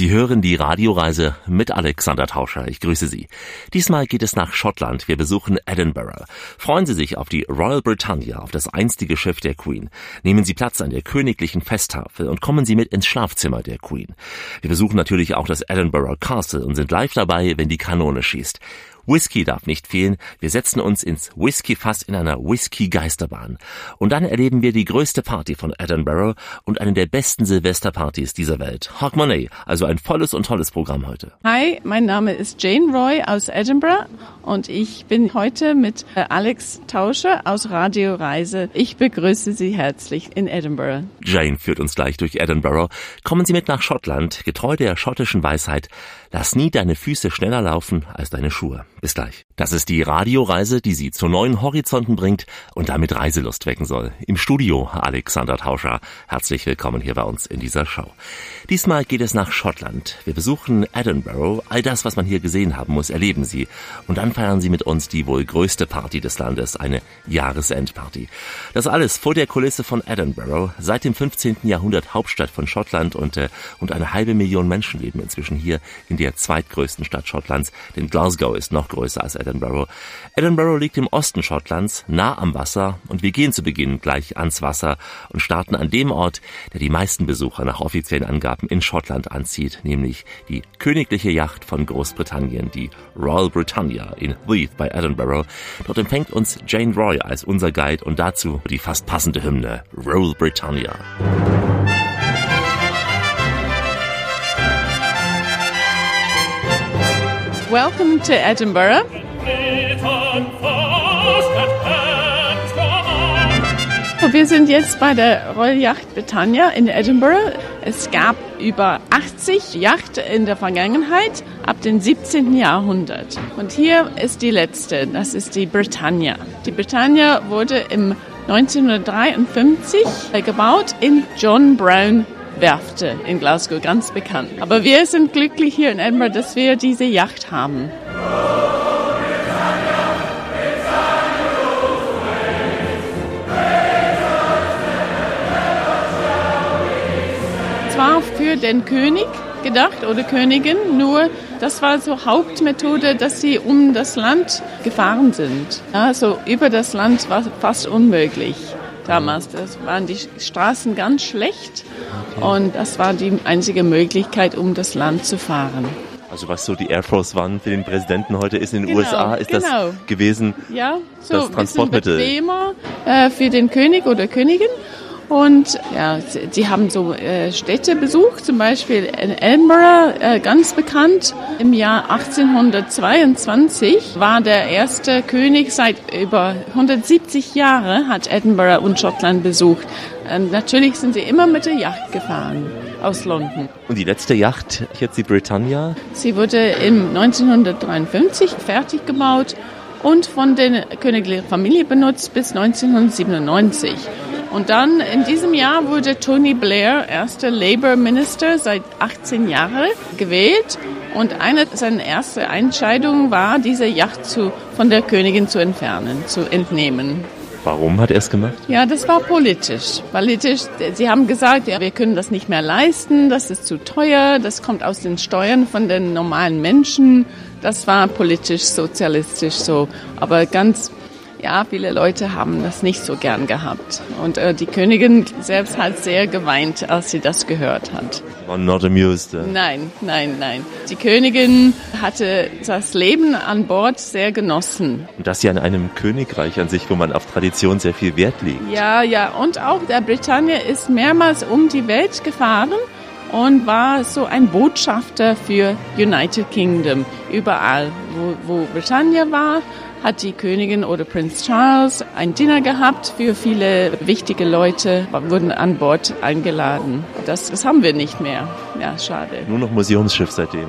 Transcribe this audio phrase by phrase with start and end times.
[0.00, 2.66] Sie hören die Radioreise mit Alexander Tauscher.
[2.68, 3.28] Ich grüße Sie.
[3.74, 5.08] Diesmal geht es nach Schottland.
[5.08, 6.24] Wir besuchen Edinburgh.
[6.56, 9.90] Freuen Sie sich auf die Royal Britannia, auf das einstige Schiff der Queen.
[10.22, 14.14] Nehmen Sie Platz an der königlichen Festtafel und kommen Sie mit ins Schlafzimmer der Queen.
[14.62, 18.58] Wir besuchen natürlich auch das Edinburgh Castle und sind live dabei, wenn die Kanone schießt.
[19.10, 20.16] Whisky darf nicht fehlen.
[20.38, 23.58] Wir setzen uns ins Whisky-Fass in einer Whisky-Geisterbahn.
[23.98, 26.34] Und dann erleben wir die größte Party von Edinburgh
[26.64, 29.00] und eine der besten Silvesterpartys dieser Welt.
[29.00, 31.32] Hark Monet, also ein volles und tolles Programm heute.
[31.42, 34.06] Hi, mein Name ist Jane Roy aus Edinburgh
[34.42, 38.70] und ich bin heute mit äh, Alex Tauscher aus Radio Reise.
[38.74, 41.04] Ich begrüße Sie herzlich in Edinburgh.
[41.24, 42.88] Jane führt uns gleich durch Edinburgh.
[43.24, 45.88] Kommen Sie mit nach Schottland, getreu der schottischen Weisheit.
[46.32, 48.84] Lass nie deine Füße schneller laufen als deine Schuhe.
[49.00, 49.46] Bis gleich.
[49.60, 54.10] Das ist die Radioreise, die Sie zu neuen Horizonten bringt und damit Reiselust wecken soll.
[54.26, 56.00] Im Studio Alexander Tauscher.
[56.28, 58.10] Herzlich willkommen hier bei uns in dieser Show.
[58.70, 60.16] Diesmal geht es nach Schottland.
[60.24, 61.62] Wir besuchen Edinburgh.
[61.68, 63.68] All das, was man hier gesehen haben muss, erleben Sie.
[64.06, 68.28] Und dann feiern Sie mit uns die wohl größte Party des Landes, eine Jahresendparty.
[68.72, 71.58] Das alles vor der Kulisse von Edinburgh, seit dem 15.
[71.64, 76.16] Jahrhundert Hauptstadt von Schottland und, äh, und eine halbe Million Menschen leben inzwischen hier in
[76.16, 79.49] der zweitgrößten Stadt Schottlands, denn Glasgow ist noch größer als Edinburgh.
[80.36, 84.62] Edinburgh liegt im Osten Schottlands, nah am Wasser und wir gehen zu Beginn gleich ans
[84.62, 84.96] Wasser
[85.30, 86.40] und starten an dem Ort,
[86.72, 91.86] der die meisten Besucher nach offiziellen Angaben in Schottland anzieht, nämlich die königliche Yacht von
[91.86, 95.46] Großbritannien, die Royal Britannia in Leith bei Edinburgh.
[95.86, 100.34] Dort empfängt uns Jane Roy als unser Guide und dazu die fast passende Hymne Royal
[100.34, 100.94] Britannia.
[107.70, 109.19] Welcome to Edinburgh.
[114.32, 117.52] Wir sind jetzt bei der Royal Yacht Britannia in Edinburgh.
[117.82, 122.56] Es gab über 80 Yachten in der Vergangenheit ab dem 17.
[122.56, 123.38] Jahrhundert.
[123.56, 126.36] Und hier ist die letzte, das ist die Britannia.
[126.64, 128.14] Die Britannia wurde im
[128.48, 130.06] 1953
[130.44, 132.24] gebaut in John Brown
[132.60, 134.50] Werfte in Glasgow, ganz bekannt.
[134.60, 137.90] Aber wir sind glücklich hier in Edinburgh, dass wir diese Yacht haben.
[148.50, 149.28] Für den König
[149.62, 151.30] gedacht oder Königin, nur
[151.60, 155.80] das war so Hauptmethode, dass sie um das Land gefahren sind.
[155.92, 158.56] Also über das Land war fast unmöglich
[159.06, 159.50] damals.
[159.50, 161.84] Das waren die Straßen ganz schlecht
[162.40, 165.88] und das war die einzige Möglichkeit, um das Land zu fahren.
[166.28, 168.98] Also was so die Air Force One für den Präsidenten heute ist in den genau,
[168.98, 169.92] USA, ist genau.
[169.92, 172.16] das gewesen ja, so das Transportmittel?
[172.16, 172.74] bequemer
[173.04, 174.66] äh, für den König oder Königin.
[175.30, 176.18] Und ja,
[176.50, 181.36] sie haben so äh, Städte besucht, zum Beispiel in Edinburgh, äh, ganz bekannt.
[181.60, 189.44] Im Jahr 1822 war der erste König seit über 170 Jahren hat Edinburgh und Schottland
[189.44, 189.86] besucht.
[190.34, 192.66] Und natürlich sind sie immer mit der Yacht gefahren
[193.00, 193.68] aus London.
[193.86, 195.94] Und die letzte Yacht, jetzt die Britannia?
[196.12, 199.54] Sie wurde im 1953 fertig gebaut
[200.02, 203.94] und von der königlichen Familie benutzt bis 1997.
[204.50, 210.78] Und dann in diesem Jahr wurde Tony Blair erster Labour Minister seit 18 Jahren gewählt.
[211.14, 216.50] Und eine seiner ersten Entscheidungen war, diese Yacht zu, von der Königin zu entfernen, zu
[216.50, 217.24] entnehmen.
[217.62, 218.54] Warum hat er es gemacht?
[218.68, 220.00] Ja, das war politisch.
[220.12, 220.62] Politisch,
[220.94, 224.62] sie haben gesagt, ja, wir können das nicht mehr leisten, das ist zu teuer, das
[224.62, 227.26] kommt aus den Steuern von den normalen Menschen.
[227.60, 229.88] Das war politisch, sozialistisch so.
[230.16, 230.90] Aber ganz
[231.42, 234.02] ja, viele Leute haben das nicht so gern gehabt.
[234.22, 238.22] Und äh, die Königin selbst hat sehr geweint, als sie das gehört hat.
[238.46, 239.34] War not amused.
[239.34, 239.38] Uh.
[239.52, 240.64] Nein, nein, nein.
[240.88, 245.08] Die Königin hatte das Leben an Bord sehr genossen.
[245.16, 248.42] Und das ja in einem Königreich an sich, wo man auf Tradition sehr viel Wert
[248.42, 248.70] legt.
[248.72, 249.30] Ja, ja.
[249.30, 252.72] Und auch der Britannia ist mehrmals um die Welt gefahren
[253.32, 257.04] und war so ein Botschafter für United Kingdom.
[257.32, 259.62] Überall, wo, wo Britannia war,
[260.02, 265.76] hat die Königin oder Prinz Charles ein Dinner gehabt für viele wichtige Leute, wurden an
[265.76, 267.04] Bord eingeladen.
[267.26, 268.48] Das, das haben wir nicht mehr.
[268.80, 269.44] Ja, schade.
[269.48, 270.68] Nur noch Museumsschiff seitdem.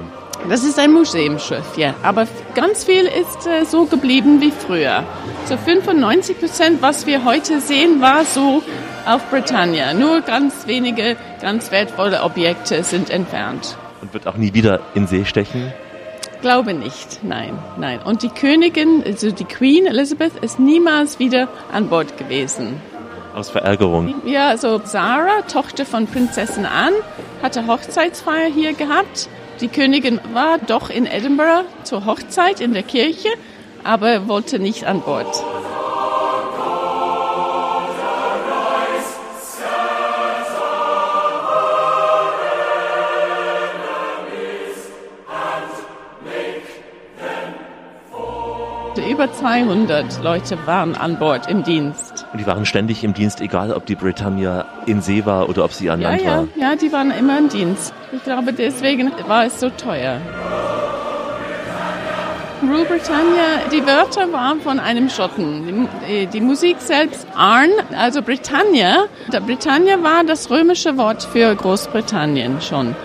[0.50, 1.94] Das ist ein Museumsschiff, ja.
[2.02, 5.04] Aber ganz viel ist äh, so geblieben wie früher.
[5.46, 8.64] So 95 Prozent, was wir heute sehen, war so
[9.06, 9.94] auf Britannia.
[9.94, 13.78] Nur ganz wenige ganz wertvolle Objekte sind entfernt.
[14.02, 15.72] Und wird auch nie wieder in See stechen?
[16.42, 18.00] Glaube nicht, nein, nein.
[18.04, 22.82] Und die Königin, also die Queen Elizabeth, ist niemals wieder an Bord gewesen.
[23.36, 24.16] Aus Verärgerung.
[24.26, 26.96] Ja, also Sarah, Tochter von Prinzessin Anne,
[27.44, 29.30] hatte Hochzeitsfeier hier gehabt.
[29.62, 33.30] Die Königin war doch in Edinburgh zur Hochzeit in der Kirche,
[33.84, 35.44] aber wollte nicht an Bord.
[49.12, 52.26] Über 200 Leute waren an Bord im Dienst.
[52.32, 55.74] Und die waren ständig im Dienst, egal ob die Britannia in See war oder ob
[55.74, 56.48] sie an Land ja, war?
[56.56, 57.94] Ja, die waren immer im Dienst.
[58.14, 60.22] Ich glaube, deswegen war es so teuer.
[62.62, 65.90] Rule Britannia, die Wörter waren von einem Schotten.
[66.08, 69.08] Die, die Musik selbst, Arn, also Britannia.
[69.46, 72.96] Britannia war das römische Wort für Großbritannien schon.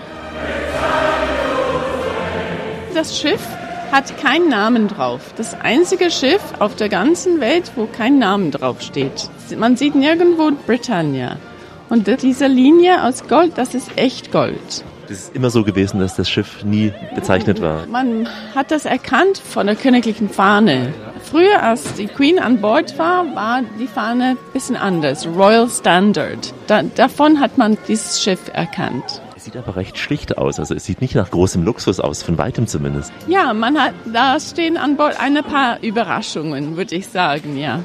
[2.93, 3.56] Das Schiff
[3.91, 5.33] hat keinen Namen drauf.
[5.37, 9.29] Das einzige Schiff auf der ganzen Welt, wo kein Namen drauf steht.
[9.57, 11.37] Man sieht nirgendwo Britannia.
[11.89, 14.83] Und diese Linie aus Gold, das ist echt Gold.
[15.07, 17.85] Das ist immer so gewesen, dass das Schiff nie bezeichnet war.
[17.87, 20.93] Man hat das erkannt von der königlichen Fahne.
[21.23, 25.25] Früher, als die Queen an Bord war, war die Fahne ein bisschen anders.
[25.25, 26.53] Royal Standard.
[26.67, 30.59] Da, davon hat man dieses Schiff erkannt sieht aber recht schlicht aus.
[30.59, 33.13] Also es sieht nicht nach großem Luxus aus, von weitem zumindest.
[33.27, 37.79] Ja, man hat, da stehen an Bord ein paar Überraschungen, würde ich sagen, ja.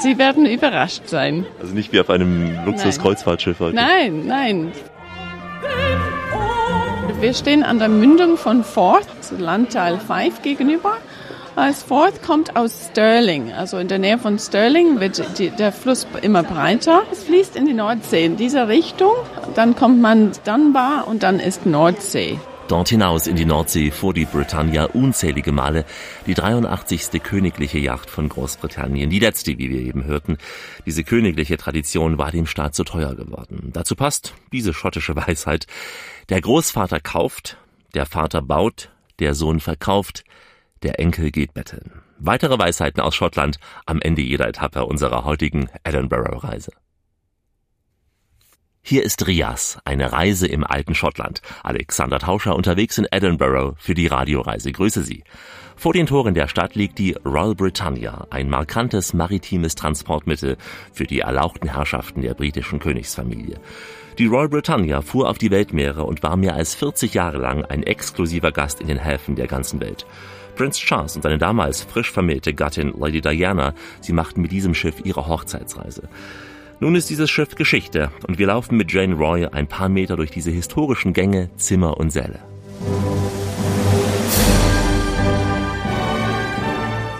[0.00, 1.44] Sie werden überrascht sein.
[1.60, 3.74] Also nicht wie auf einem Luxus-Kreuzfahrtschiff heute.
[3.74, 4.70] Nein, nein.
[7.18, 10.98] Wir stehen an der Mündung von Forth, Landteil 5 gegenüber.
[11.58, 16.06] Als Forth kommt aus Stirling, also in der Nähe von Stirling wird die, der Fluss
[16.22, 17.02] immer breiter.
[17.10, 19.10] Es fließt in die Nordsee in dieser Richtung.
[19.56, 22.38] Dann kommt man Dunbar und dann ist Nordsee.
[22.68, 25.84] Dort hinaus in die Nordsee fuhr die Britannia unzählige Male,
[26.28, 27.20] die 83.
[27.24, 30.38] königliche Yacht von Großbritannien, die letzte, wie wir eben hörten.
[30.86, 33.70] Diese königliche Tradition war dem Staat zu teuer geworden.
[33.72, 35.66] Dazu passt diese schottische Weisheit.
[36.28, 37.56] Der Großvater kauft,
[37.94, 40.22] der Vater baut, der Sohn verkauft,
[40.82, 42.02] der Enkel geht betteln.
[42.18, 46.72] Weitere Weisheiten aus Schottland am Ende jeder Etappe unserer heutigen Edinburgh-Reise.
[48.82, 51.42] Hier ist Rias, eine Reise im alten Schottland.
[51.62, 54.72] Alexander Tauscher unterwegs in Edinburgh für die Radioreise.
[54.72, 55.24] Grüße Sie.
[55.76, 60.56] Vor den Toren der Stadt liegt die Royal Britannia, ein markantes maritimes Transportmittel
[60.92, 63.60] für die erlauchten Herrschaften der britischen Königsfamilie.
[64.18, 67.84] Die Royal Britannia fuhr auf die Weltmeere und war mehr als 40 Jahre lang ein
[67.84, 70.06] exklusiver Gast in den Häfen der ganzen Welt.
[70.58, 74.96] Prince Charles und seine damals frisch vermählte Gattin Lady Diana, sie machten mit diesem Schiff
[75.04, 76.08] ihre Hochzeitsreise.
[76.80, 80.32] Nun ist dieses Schiff Geschichte und wir laufen mit Jane Roy ein paar Meter durch
[80.32, 82.40] diese historischen Gänge, Zimmer und Säle.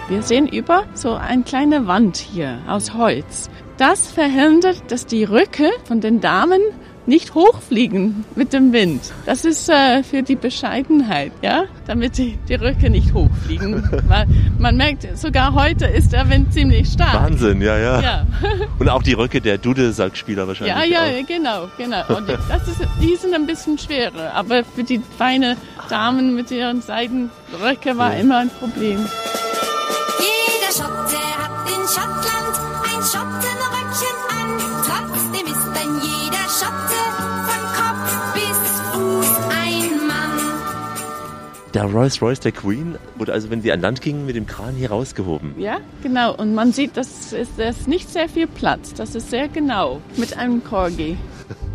[0.09, 3.51] Wir sehen über so eine kleine Wand hier aus Holz.
[3.77, 6.61] Das verhindert, dass die Rücke von den Damen
[7.09, 9.01] nicht hochfliegen mit dem Wind.
[9.25, 13.83] Das ist äh, für die Bescheidenheit, ja, damit die, die Röcke nicht hochfliegen.
[14.09, 14.27] Weil
[14.59, 17.15] man merkt, sogar heute ist der Wind ziemlich stark.
[17.15, 18.01] Wahnsinn, ja, ja.
[18.01, 18.27] ja.
[18.79, 20.77] Und auch die Röcke der Dudelsackspieler wahrscheinlich.
[20.77, 21.27] Ja, ja, auch.
[21.27, 22.17] genau, genau.
[22.17, 25.57] Und das ist, die sind ein bisschen schwerer, aber für die feine
[25.89, 28.21] Damen mit ihren Seidenröcke war ja.
[28.21, 28.99] immer ein Problem.
[30.19, 33.38] Jeder Schotte hat in Schottland ein Schottenröckchen
[41.75, 44.75] Der Rolls Royce der Queen wurde also, wenn sie an Land gingen, mit dem Kran
[44.75, 45.55] hier rausgehoben.
[45.59, 46.35] Ja, genau.
[46.35, 48.95] Und man sieht, das ist, das ist nicht sehr viel Platz.
[48.95, 50.01] Das ist sehr genau.
[50.17, 51.17] Mit einem Corgi.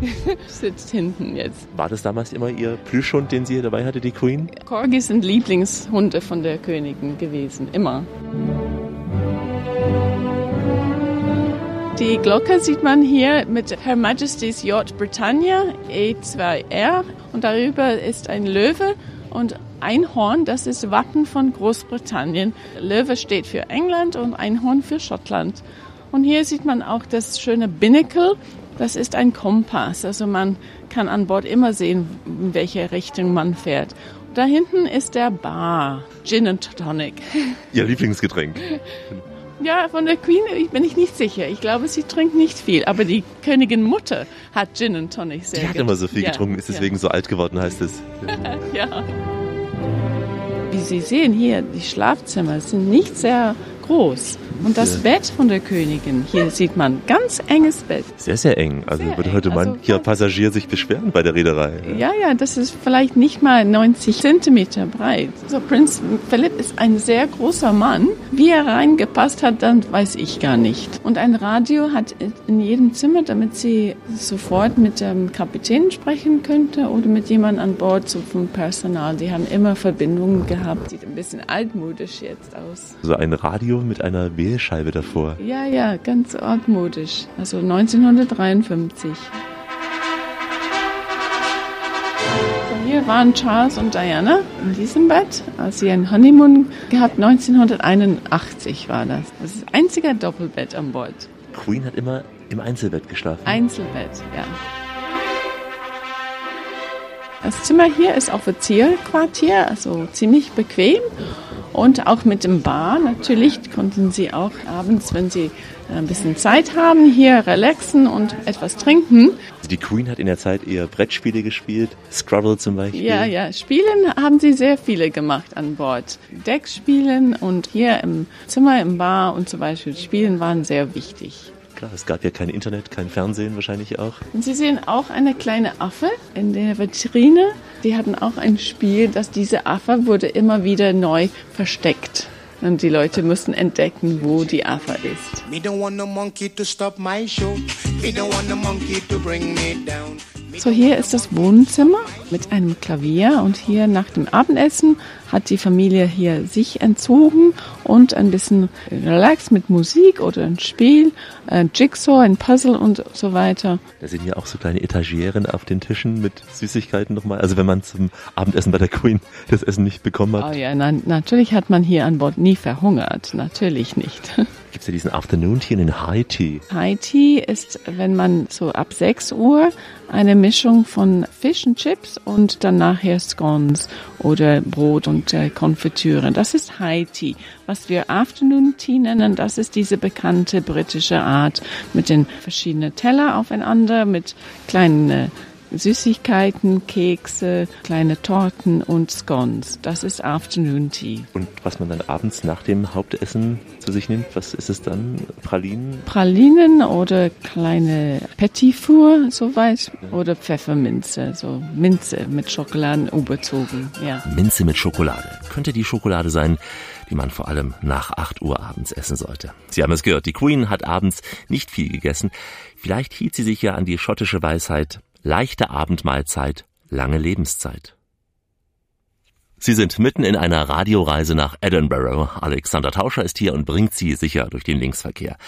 [0.46, 1.66] Sitzt hinten jetzt.
[1.76, 4.50] War das damals immer Ihr Plüschhund, den sie hier dabei hatte, die Queen?
[4.66, 7.68] Corgis sind Lieblingshunde von der Königin gewesen.
[7.72, 8.04] Immer.
[11.98, 18.46] Die Glocke sieht man hier mit Her Majesty's Yacht Britannia E2R und darüber ist ein
[18.46, 18.96] Löwe
[19.30, 22.52] und Einhorn, das ist Wappen von Großbritannien.
[22.80, 25.62] Löwe steht für England und Einhorn für Schottland.
[26.10, 28.34] Und hier sieht man auch das schöne Binnacle.
[28.76, 30.04] Das ist ein Kompass.
[30.04, 30.56] Also man
[30.90, 33.94] kann an Bord immer sehen, in welche Richtung man fährt.
[34.34, 36.02] Da hinten ist der Bar.
[36.24, 37.14] Gin and Tonic.
[37.72, 38.56] Ihr Lieblingsgetränk.
[39.60, 40.42] Ja, von der Queen
[40.72, 41.48] bin ich nicht sicher.
[41.48, 42.84] Ich glaube, sie trinkt nicht viel.
[42.84, 46.58] Aber die Königin Mutter hat Gin and Tonic sehr Die hat immer so viel getrunken,
[46.58, 47.00] ist deswegen ja.
[47.00, 48.02] so alt geworden, heißt es.
[48.72, 49.04] ja.
[50.72, 54.38] Wie Sie sehen hier, die Schlafzimmer sind nicht sehr groß.
[54.62, 54.94] Und das.
[54.98, 58.04] Bett von der Königin, hier sieht man ganz enges Bett.
[58.16, 58.84] Sehr, sehr eng.
[58.86, 59.54] Also sehr würde heute eng.
[59.54, 61.72] mancher also, Passagier sich beschweren bei der Reederei.
[61.98, 62.10] Ja.
[62.20, 65.30] ja, das ist vielleicht nicht mal 90 Zentimeter breit.
[65.48, 68.08] So, Prinz Philipp ist ein sehr großer Mann.
[68.30, 71.00] Wie er reingepasst hat, dann weiß ich gar nicht.
[71.02, 72.14] Und ein Radio hat
[72.46, 77.74] in jedem Zimmer, damit sie sofort mit dem Kapitän sprechen könnte oder mit jemandem an
[77.74, 79.16] Bord so vom Personal.
[79.16, 80.90] Die haben immer Verbindungen gehabt.
[80.90, 82.96] Sieht ein bisschen altmodisch jetzt aus.
[83.02, 85.36] So ein Radio mit einer Wählscheibe davor.
[85.40, 87.26] Ja, ja, ganz altmodisch.
[87.38, 89.10] Also 1953.
[92.86, 97.14] hier waren Charles und Diana in diesem Bett, als sie ein Honeymoon gehabt.
[97.20, 99.22] 1981 war das.
[99.40, 101.14] Das ist das einzige Doppelbett an Bord.
[101.54, 103.40] Queen hat immer im Einzelbett geschlafen.
[103.46, 104.44] Einzelbett, ja.
[107.42, 111.00] Das Zimmer hier ist Offizierquartier, also ziemlich bequem.
[111.74, 115.50] Und auch mit dem Bar natürlich konnten Sie auch abends, wenn Sie
[115.92, 119.30] ein bisschen Zeit haben, hier relaxen und etwas trinken.
[119.68, 123.02] Die Queen hat in der Zeit eher Brettspiele gespielt, Scrabble zum Beispiel.
[123.02, 126.18] Ja, ja, Spielen haben sie sehr viele gemacht an Bord.
[126.46, 131.52] Deckspielen und hier im Zimmer, im Bar und zum Beispiel Spielen waren sehr wichtig.
[131.84, 134.14] Klar, es gab ja kein Internet, kein Fernsehen wahrscheinlich auch.
[134.32, 137.52] Und Sie sehen auch eine kleine Affe in der Vitrine.
[137.82, 142.26] Die hatten auch ein Spiel, dass diese Affe wurde immer wieder neu versteckt.
[142.62, 145.44] Und die Leute müssen entdecken, wo die Affe ist.
[150.56, 151.98] So, hier ist das Wohnzimmer
[152.30, 154.96] mit einem Klavier und hier nach dem Abendessen
[155.34, 161.10] hat die Familie hier sich entzogen und ein bisschen relaxed mit Musik oder ein Spiel,
[161.48, 163.80] ein Jigsaw, ein Puzzle und so weiter.
[164.00, 167.40] Da sind hier auch so kleine Etagieren auf den Tischen mit Süßigkeiten nochmal.
[167.40, 170.54] Also wenn man zum Abendessen bei der Queen das Essen nicht bekommen hat.
[170.54, 173.34] Oh ja, na, natürlich hat man hier an Bord nie verhungert.
[173.34, 174.36] Natürlich nicht.
[174.70, 176.60] Gibt es ja diesen Afternoon Tea und den High Tea.
[176.72, 179.70] High Tea ist, wenn man so ab 6 Uhr
[180.10, 183.88] eine Mischung von Fish and Chips und dann nachher Scones
[184.18, 186.32] oder Brot und äh, Konfitüre.
[186.32, 187.36] Das ist High Tea.
[187.66, 191.62] Was wir Afternoon Tea nennen, das ist diese bekannte britische Art
[191.92, 194.34] mit den verschiedenen Teller aufeinander, mit
[194.66, 195.28] kleinen äh,
[195.78, 199.78] Süßigkeiten, Kekse, kleine Torten und Scones.
[199.82, 201.24] Das ist Afternoon Tea.
[201.34, 205.16] Und was man dann abends nach dem Hauptessen zu sich nimmt, was ist es dann?
[205.42, 206.00] Pralinen?
[206.06, 209.92] Pralinen oder kleine Petit Four, soweit.
[210.12, 214.22] Oder Pfefferminze, so Minze mit Schokoladen überzogen, ja.
[214.34, 215.28] Minze mit Schokolade.
[215.50, 216.58] Könnte die Schokolade sein,
[217.10, 219.52] die man vor allem nach 8 Uhr abends essen sollte.
[219.70, 222.30] Sie haben es gehört, die Queen hat abends nicht viel gegessen.
[222.76, 227.93] Vielleicht hielt sie sich ja an die schottische Weisheit, leichte Abendmahlzeit, lange Lebenszeit.
[229.64, 232.28] Sie sind mitten in einer Radioreise nach Edinburgh.
[232.38, 235.38] Alexander Tauscher ist hier und bringt Sie sicher durch den Linksverkehr.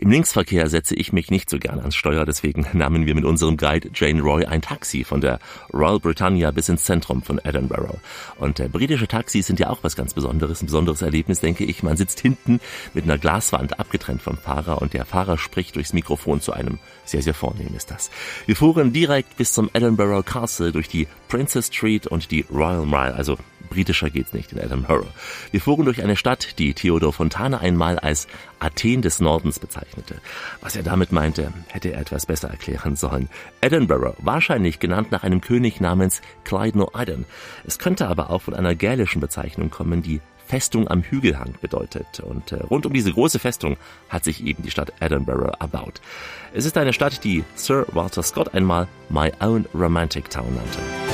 [0.00, 3.56] Im Linksverkehr setze ich mich nicht so gern ans Steuer, deswegen nahmen wir mit unserem
[3.56, 5.38] Guide Jane Roy ein Taxi von der
[5.72, 8.00] Royal Britannia bis ins Zentrum von Edinburgh.
[8.40, 11.84] Und äh, britische Taxis sind ja auch was ganz Besonderes, ein besonderes Erlebnis, denke ich.
[11.84, 12.58] Man sitzt hinten
[12.92, 16.80] mit einer Glaswand abgetrennt vom Fahrer und der Fahrer spricht durchs Mikrofon zu einem.
[17.04, 18.10] Sehr, sehr vornehm ist das.
[18.46, 23.14] Wir fuhren direkt bis zum Edinburgh Castle durch die Princess Street und die Royal Mile,
[23.14, 23.38] also
[23.70, 25.06] Britischer geht's nicht in Edinburgh.
[25.52, 28.26] Wir fuhren durch eine Stadt, die Theodor Fontane einmal als
[28.58, 30.16] Athen des Nordens bezeichnete.
[30.60, 33.28] Was er damit meinte, hätte er etwas besser erklären sollen.
[33.60, 37.24] Edinburgh, wahrscheinlich genannt nach einem König namens Clyde no Eden.
[37.64, 42.18] Es könnte aber auch von einer gälischen Bezeichnung kommen, die Festung am Hügelhang bedeutet.
[42.18, 43.76] Und äh, rund um diese große Festung
[44.08, 46.00] hat sich eben die Stadt Edinburgh erbaut.
[46.52, 51.09] Es ist eine Stadt, die Sir Walter Scott einmal My Own Romantic Town nannte.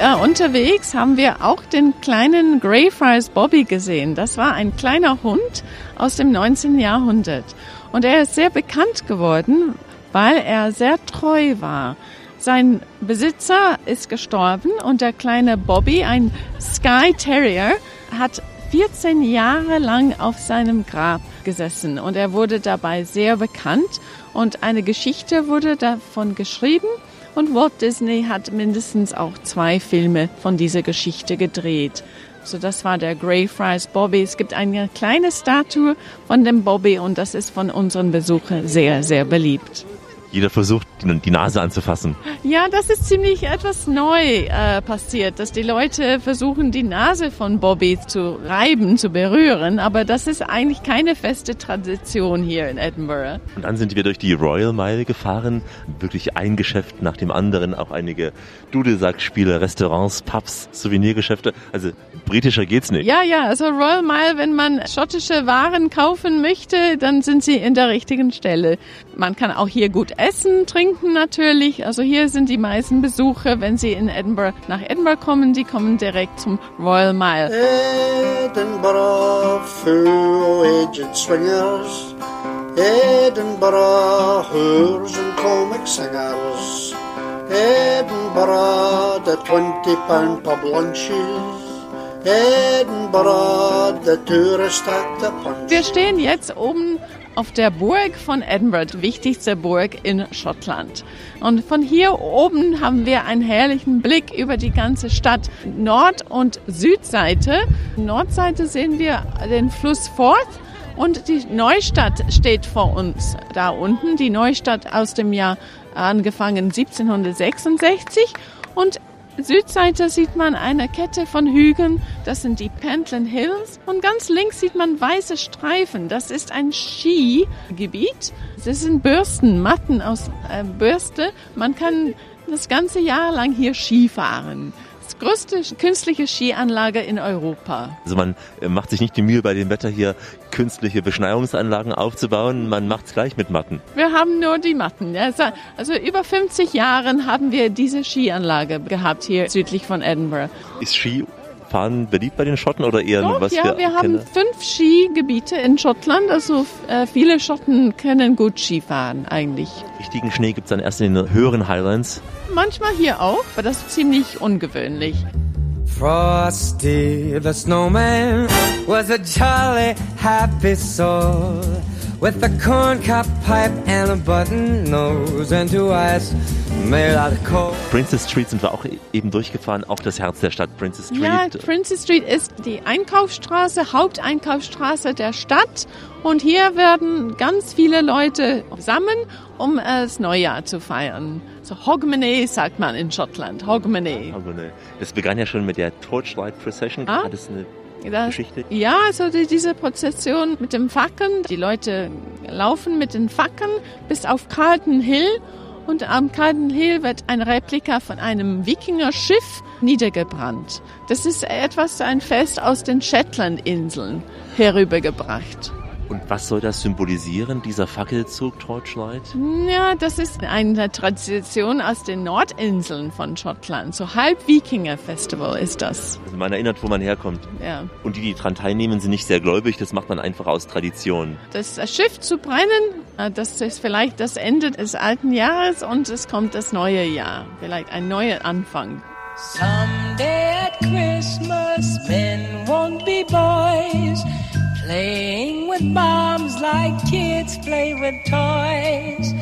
[0.00, 4.14] Ja, unterwegs haben wir auch den kleinen Greyfriars Bobby gesehen.
[4.14, 5.64] Das war ein kleiner Hund
[5.96, 6.78] aus dem 19.
[6.78, 7.44] Jahrhundert.
[7.90, 9.74] Und er ist sehr bekannt geworden,
[10.12, 11.96] weil er sehr treu war.
[12.38, 17.72] Sein Besitzer ist gestorben und der kleine Bobby, ein Sky Terrier,
[18.16, 18.40] hat
[18.70, 24.00] 14 Jahre lang auf seinem Grab gesessen und er wurde dabei sehr bekannt
[24.32, 26.86] und eine Geschichte wurde davon geschrieben
[27.38, 32.02] und Walt Disney hat mindestens auch zwei Filme von dieser Geschichte gedreht.
[32.42, 34.22] So, das war der Greyfriars Bobby.
[34.22, 35.94] Es gibt eine kleine Statue
[36.26, 39.86] von dem Bobby und das ist von unseren Besuchern sehr, sehr beliebt.
[40.30, 42.14] Jeder versucht, die Nase anzufassen.
[42.42, 47.60] Ja, das ist ziemlich etwas neu äh, passiert, dass die Leute versuchen, die Nase von
[47.60, 49.78] Bobby zu reiben, zu berühren.
[49.78, 53.40] Aber das ist eigentlich keine feste Tradition hier in Edinburgh.
[53.56, 55.62] Und dann sind wir durch die Royal Mile gefahren.
[55.98, 57.74] Wirklich ein Geschäft nach dem anderen.
[57.74, 58.32] Auch einige
[58.70, 61.54] Dudelsackspiele, Restaurants, Pubs, Souvenirgeschäfte.
[61.72, 61.92] Also
[62.26, 63.06] britischer geht's nicht.
[63.06, 63.44] Ja, ja.
[63.44, 68.30] Also Royal Mile, wenn man schottische Waren kaufen möchte, dann sind sie in der richtigen
[68.30, 68.76] Stelle.
[69.16, 71.86] Man kann auch hier gut essen, trinken natürlich.
[71.86, 75.96] Also hier sind die meisten Besucher, wenn sie in Edinburgh nach Edinburgh kommen, die kommen
[75.98, 77.50] direkt zum Royal Mile.
[78.44, 82.14] Edinburgh, full aged swingers.
[82.76, 86.94] Edinburgh, whores and comic singers.
[87.50, 91.12] Edinburgh, the twenty pound pub lunches.
[92.24, 95.70] Edinburgh, the tourist at the punch.
[95.70, 96.98] Wir stehen jetzt oben
[97.38, 101.04] auf der Burg von Edinburgh, wichtigste Burg in Schottland.
[101.38, 105.48] Und von hier oben haben wir einen herrlichen Blick über die ganze Stadt.
[105.64, 107.60] Nord- und Südseite.
[107.96, 110.48] Nordseite sehen wir den Fluss Forth
[110.96, 114.16] und die Neustadt steht vor uns da unten.
[114.16, 115.58] Die Neustadt aus dem Jahr
[115.94, 118.32] angefangen 1766
[118.74, 118.98] und
[119.40, 123.78] Südseite sieht man eine Kette von Hügeln, das sind die Pentland Hills.
[123.86, 128.32] Und ganz links sieht man weiße Streifen, das ist ein Skigebiet.
[128.64, 131.32] Das sind Bürsten, Matten aus äh, Bürste.
[131.54, 132.14] Man kann
[132.50, 134.72] das ganze Jahr lang hier Ski fahren
[135.18, 137.98] größte künstliche Skianlage in Europa.
[138.04, 140.14] Also man äh, macht sich nicht die Mühe, bei dem Wetter hier
[140.50, 142.68] künstliche Beschneiungsanlagen aufzubauen.
[142.68, 143.80] Man macht es gleich mit Matten.
[143.94, 145.16] Wir haben nur die Matten.
[145.16, 150.50] Also über 50 Jahren haben wir diese Skianlage gehabt hier südlich von Edinburgh.
[150.80, 151.24] Ist Ski
[151.68, 154.20] Fahren beliebt bei den Schotten oder eher Doch, was ja, wir, wir haben kennen?
[154.32, 156.30] fünf Skigebiete in Schottland.
[156.30, 159.68] Also äh, viele Schotten können gut Skifahren eigentlich.
[159.98, 162.20] Richtigen Schnee gibt es dann erst in den höheren Highlands.
[162.54, 165.16] Manchmal hier auch, aber das ist ziemlich ungewöhnlich.
[165.98, 168.46] Frosty the snowman
[168.86, 171.60] was a jolly happy soul
[172.20, 176.34] with a corncob pipe and a button nose and two eyes
[176.84, 177.74] made out of coal.
[177.90, 181.22] Princess Street sind wir auch eben durchgefahren, auch das Herz der Stadt Princess Street.
[181.22, 185.86] Ja, Princess Street ist die Einkaufsstraße, Haupteinkaufsstraße der Stadt.
[186.24, 189.16] Und hier werden ganz viele Leute zusammen,
[189.56, 191.40] um das Neujahr zu feiern.
[191.62, 193.66] So Hogmanay sagt man in Schottland.
[193.66, 194.32] Hogmanay.
[194.34, 194.70] Hogmanay.
[194.98, 197.08] Das begann ja schon mit der Torchlight Procession.
[197.08, 197.24] Ah.
[197.24, 197.64] Hat es eine
[198.10, 198.64] Da- Geschichte?
[198.70, 201.42] Ja, also die, diese Prozession mit dem Fackeln.
[201.48, 202.10] Die Leute
[202.48, 203.70] laufen mit den Fackeln
[204.08, 205.26] bis auf Carlton Hill.
[205.86, 210.82] Und am Carlton Hill wird ein Replika von einem Wikinger-Schiff niedergebrannt.
[211.08, 214.22] Das ist etwas, ein Fest aus den Shetland-Inseln
[214.56, 215.72] herübergebracht.
[216.08, 219.22] Und was soll das symbolisieren, dieser Fackelzug Torchlight?
[219.68, 223.94] Ja, das ist eine Tradition aus den Nordinseln von Schottland.
[223.94, 226.18] So halb Wikinger-Festival ist das.
[226.24, 227.40] Also man erinnert, wo man herkommt.
[227.62, 227.84] Ja.
[228.04, 229.76] Und die, die daran teilnehmen, sind nicht sehr gläubig.
[229.76, 231.36] Das macht man einfach aus Tradition.
[231.52, 236.26] Das Schiff zu brennen, äh, das ist vielleicht das Ende des alten Jahres und es
[236.28, 237.46] kommt das neue Jahr.
[237.60, 239.02] Vielleicht ein neuer Anfang.
[239.36, 244.24] Someday at Christmas, men won't be boys,
[244.82, 249.34] playing with bombs like kids play with toys.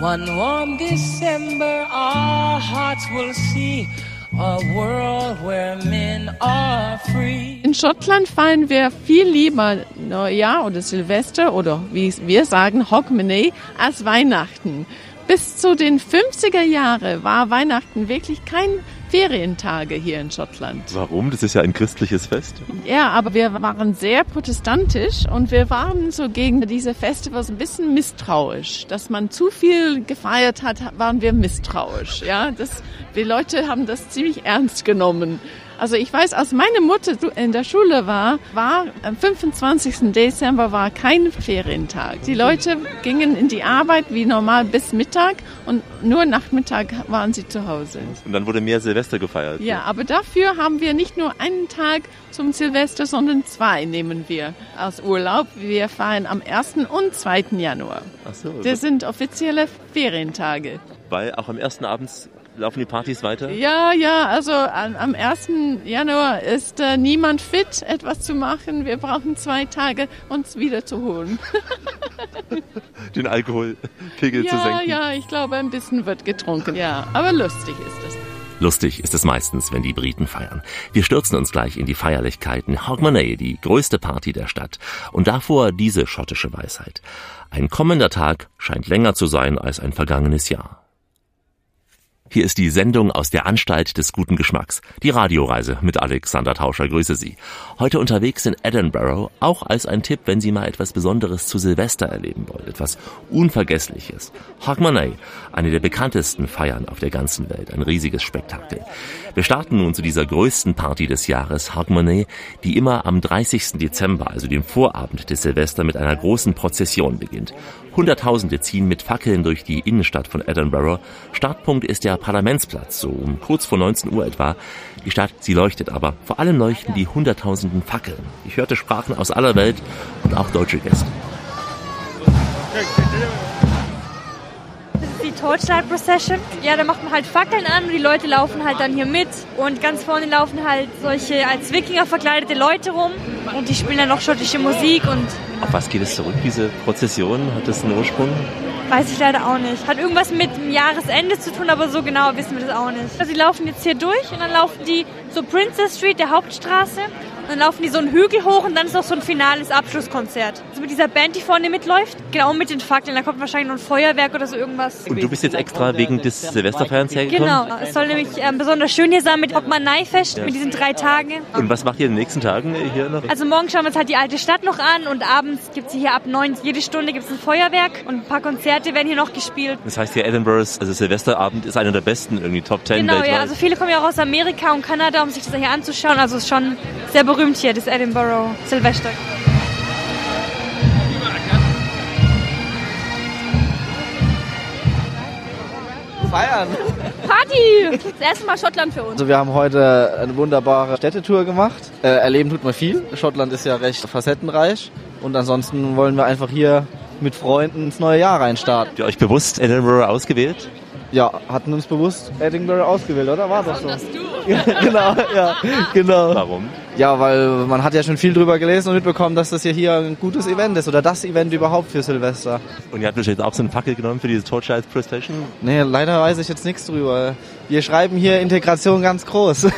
[0.00, 3.88] One warm December, our hearts will see
[4.32, 7.60] a world where men are free.
[7.62, 14.04] In Schottland feiern wir viel lieber Neujahr oder Silvester oder wie wir sagen Hogmanay als
[14.04, 14.86] Weihnachten.
[15.26, 18.68] Bis zu den 50er Jahren war Weihnachten wirklich kein
[19.14, 20.82] Ferientage hier in Schottland.
[20.92, 21.30] Warum?
[21.30, 22.56] Das ist ja ein christliches Fest.
[22.84, 27.94] Ja, aber wir waren sehr protestantisch und wir waren so gegen diese Festivals ein bisschen
[27.94, 28.88] misstrauisch.
[28.88, 32.22] Dass man zu viel gefeiert hat, waren wir misstrauisch.
[32.22, 32.82] Ja, das,
[33.14, 35.38] die Leute haben das ziemlich ernst genommen.
[35.78, 40.12] Also ich weiß, als meine Mutter in der Schule war, war am 25.
[40.12, 42.22] Dezember war kein Ferientag.
[42.22, 47.46] Die Leute gingen in die Arbeit wie normal bis Mittag und nur Nachmittag waren sie
[47.48, 48.00] zu Hause.
[48.24, 49.60] Und dann wurde mehr Silvester gefeiert.
[49.60, 54.54] Ja, aber dafür haben wir nicht nur einen Tag zum Silvester, sondern zwei nehmen wir
[54.76, 55.46] als Urlaub.
[55.56, 56.86] Wir feiern am 1.
[56.88, 57.46] und 2.
[57.58, 58.02] Januar.
[58.28, 58.52] Ach so.
[58.62, 60.80] Das sind offizielle Ferientage.
[61.10, 62.10] Weil auch am ersten Abend
[62.56, 63.50] laufen die Partys weiter.
[63.50, 65.48] Ja, ja, also am, am 1.
[65.84, 68.84] Januar ist äh, niemand fit, etwas zu machen.
[68.84, 71.38] Wir brauchen zwei Tage, uns wieder zu holen.
[73.14, 74.88] Den Alkoholpegel zu Ja, senken.
[74.90, 76.74] ja, ich glaube, ein bisschen wird getrunken.
[76.74, 78.16] Ja, aber lustig ist es.
[78.60, 80.62] Lustig ist es meistens, wenn die Briten feiern.
[80.92, 82.86] Wir stürzen uns gleich in die Feierlichkeiten.
[82.88, 84.78] Hogmanay, die größte Party der Stadt.
[85.12, 87.02] Und davor diese schottische Weisheit.
[87.50, 90.83] Ein kommender Tag scheint länger zu sein als ein vergangenes Jahr.
[92.30, 94.80] Hier ist die Sendung aus der Anstalt des guten Geschmacks.
[95.02, 96.88] Die Radioreise mit Alexander Tauscher.
[96.88, 97.36] Grüße Sie.
[97.78, 102.06] Heute unterwegs in Edinburgh, auch als ein Tipp, wenn Sie mal etwas Besonderes zu Silvester
[102.06, 102.66] erleben wollen.
[102.66, 102.96] Etwas
[103.30, 104.32] Unvergessliches.
[104.66, 105.12] Hogmanay,
[105.52, 107.72] eine der bekanntesten Feiern auf der ganzen Welt.
[107.72, 108.80] Ein riesiges Spektakel.
[109.34, 112.26] Wir starten nun zu dieser größten Party des Jahres, Hogmanay,
[112.64, 113.72] die immer am 30.
[113.74, 117.52] Dezember, also dem Vorabend des Silvester, mit einer großen Prozession beginnt.
[117.96, 121.00] Hunderttausende ziehen mit Fackeln durch die Innenstadt von Edinburgh.
[121.32, 124.56] Startpunkt ist der Parlamentsplatz, so um kurz vor 19 Uhr etwa.
[125.04, 126.14] Die Stadt, sie leuchtet aber.
[126.24, 128.18] Vor allem leuchten die Hunderttausenden Fackeln.
[128.44, 129.76] Ich hörte Sprachen aus aller Welt
[130.24, 131.06] und auch deutsche Gäste.
[135.40, 136.38] Torchlight Procession.
[136.62, 139.28] Ja, da macht man halt Fackeln an und die Leute laufen halt dann hier mit.
[139.56, 143.12] Und ganz vorne laufen halt solche als Wikinger verkleidete Leute rum.
[143.56, 145.26] Und die spielen dann noch schottische Musik und
[145.60, 147.40] Auf was geht es zurück, diese Prozession?
[147.54, 148.28] Hat das einen Ursprung?
[148.88, 149.86] weiß ich leider auch nicht.
[149.86, 153.18] Hat irgendwas mit dem Jahresende zu tun, aber so genau wissen wir das auch nicht.
[153.18, 157.00] Also die laufen jetzt hier durch und dann laufen die so Princess Street, der Hauptstraße.
[157.48, 160.62] Dann laufen die so einen Hügel hoch und dann ist noch so ein finales Abschlusskonzert.
[160.70, 163.14] Also mit dieser Band, die vorne mitläuft, genau mit den Fackeln.
[163.16, 165.06] Da kommt wahrscheinlich noch ein Feuerwerk oder so irgendwas.
[165.08, 167.48] Und du bist jetzt extra wegen des Silvesterfeierns hergekommen?
[167.48, 171.34] Genau, es soll nämlich ähm, besonders schön hier sein mit Hockmann-Neifest, mit diesen drei Tagen.
[171.56, 173.28] Und was macht ihr in den nächsten Tagen hier noch?
[173.28, 175.94] Also morgen schauen wir uns halt die alte Stadt noch an und abends gibt es
[175.94, 179.16] hier ab neun, jede Stunde gibt es ein Feuerwerk und ein paar Konzerte werden hier
[179.16, 179.78] noch gespielt.
[179.84, 183.30] Das heißt hier Edinburghs, also Silvesterabend ist einer der besten, irgendwie Top 10 Genau, weltweit.
[183.32, 186.18] ja, also viele kommen ja auch aus Amerika und Kanada, um sich das hier anzuschauen.
[186.18, 186.76] Also es ist schon
[187.12, 187.33] sehr berühmt
[187.64, 189.10] hier, das Edinburgh Silvester.
[196.30, 196.68] Feiern.
[197.26, 197.98] Party!
[198.18, 199.12] Das erste Mal Schottland für uns.
[199.12, 201.80] Also wir haben heute eine wunderbare Städtetour gemacht.
[202.02, 203.04] Äh, erleben tut man viel.
[203.14, 204.90] Schottland ist ja recht facettenreich.
[205.22, 206.86] Und ansonsten wollen wir einfach hier
[207.20, 208.90] mit Freunden ins neue Jahr reinstarten.
[208.90, 210.68] Habt ihr euch bewusst Edinburgh ausgewählt?
[211.14, 213.48] Ja, hatten uns bewusst Edinburgh ausgewählt, oder?
[213.48, 213.88] War das so?
[214.46, 215.56] genau, ja,
[215.92, 216.34] genau.
[216.34, 216.68] Warum?
[216.96, 219.94] Ja, weil man hat ja schon viel drüber gelesen und mitbekommen, dass das ja hier
[219.94, 222.60] ein gutes Event ist oder das Event überhaupt für Silvester.
[222.90, 225.36] Und ihr habt euch jetzt auch so eine Fackel genommen für diese Torchlight Procession?
[225.62, 227.36] Nee, leider weiß ich jetzt nichts drüber.
[227.68, 229.68] Wir schreiben hier Integration ganz groß.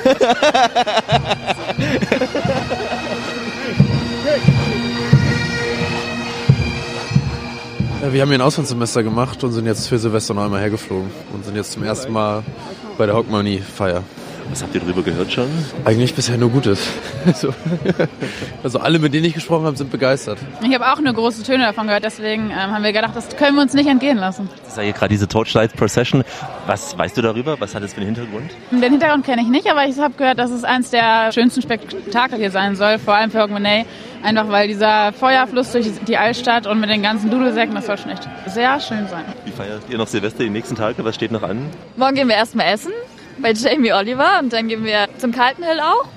[8.12, 11.45] wir haben hier ein Auslandssemester gemacht und sind jetzt für Silvester noch einmal hergeflogen und
[11.45, 12.42] sind jetzt zum ersten Mal
[12.99, 14.03] bei der Hogmanay-Feier.
[14.50, 15.48] Was habt ihr drüber gehört schon?
[15.85, 16.87] Eigentlich bisher nur Gutes.
[17.26, 17.52] Also,
[18.62, 20.38] also alle, mit denen ich gesprochen habe, sind begeistert.
[20.62, 23.56] Ich habe auch nur große Töne davon gehört, deswegen ähm, haben wir gedacht, das können
[23.56, 24.48] wir uns nicht entgehen lassen.
[24.61, 26.22] Das ist ja hier gerade diese Torchlight Procession.
[26.66, 27.59] Was weißt du darüber?
[27.59, 28.52] Was hat das für einen Hintergrund?
[28.70, 32.38] Den Hintergrund kenne ich nicht, aber ich habe gehört, dass es eins der schönsten Spektakel
[32.38, 33.87] hier sein soll, vor allem für Hogmanay.
[34.22, 38.12] Einfach weil dieser Feuerfluss durch die Altstadt und mit den ganzen Dudelsäcken, das soll schon
[38.12, 39.24] echt sehr schön sein.
[39.44, 41.04] Wie feiert ihr noch Silvester die nächsten Tage?
[41.04, 41.70] Was steht noch an?
[41.96, 42.92] Morgen gehen wir erstmal essen
[43.38, 46.09] bei Jamie Oliver und dann gehen wir zum Kalten Hill auch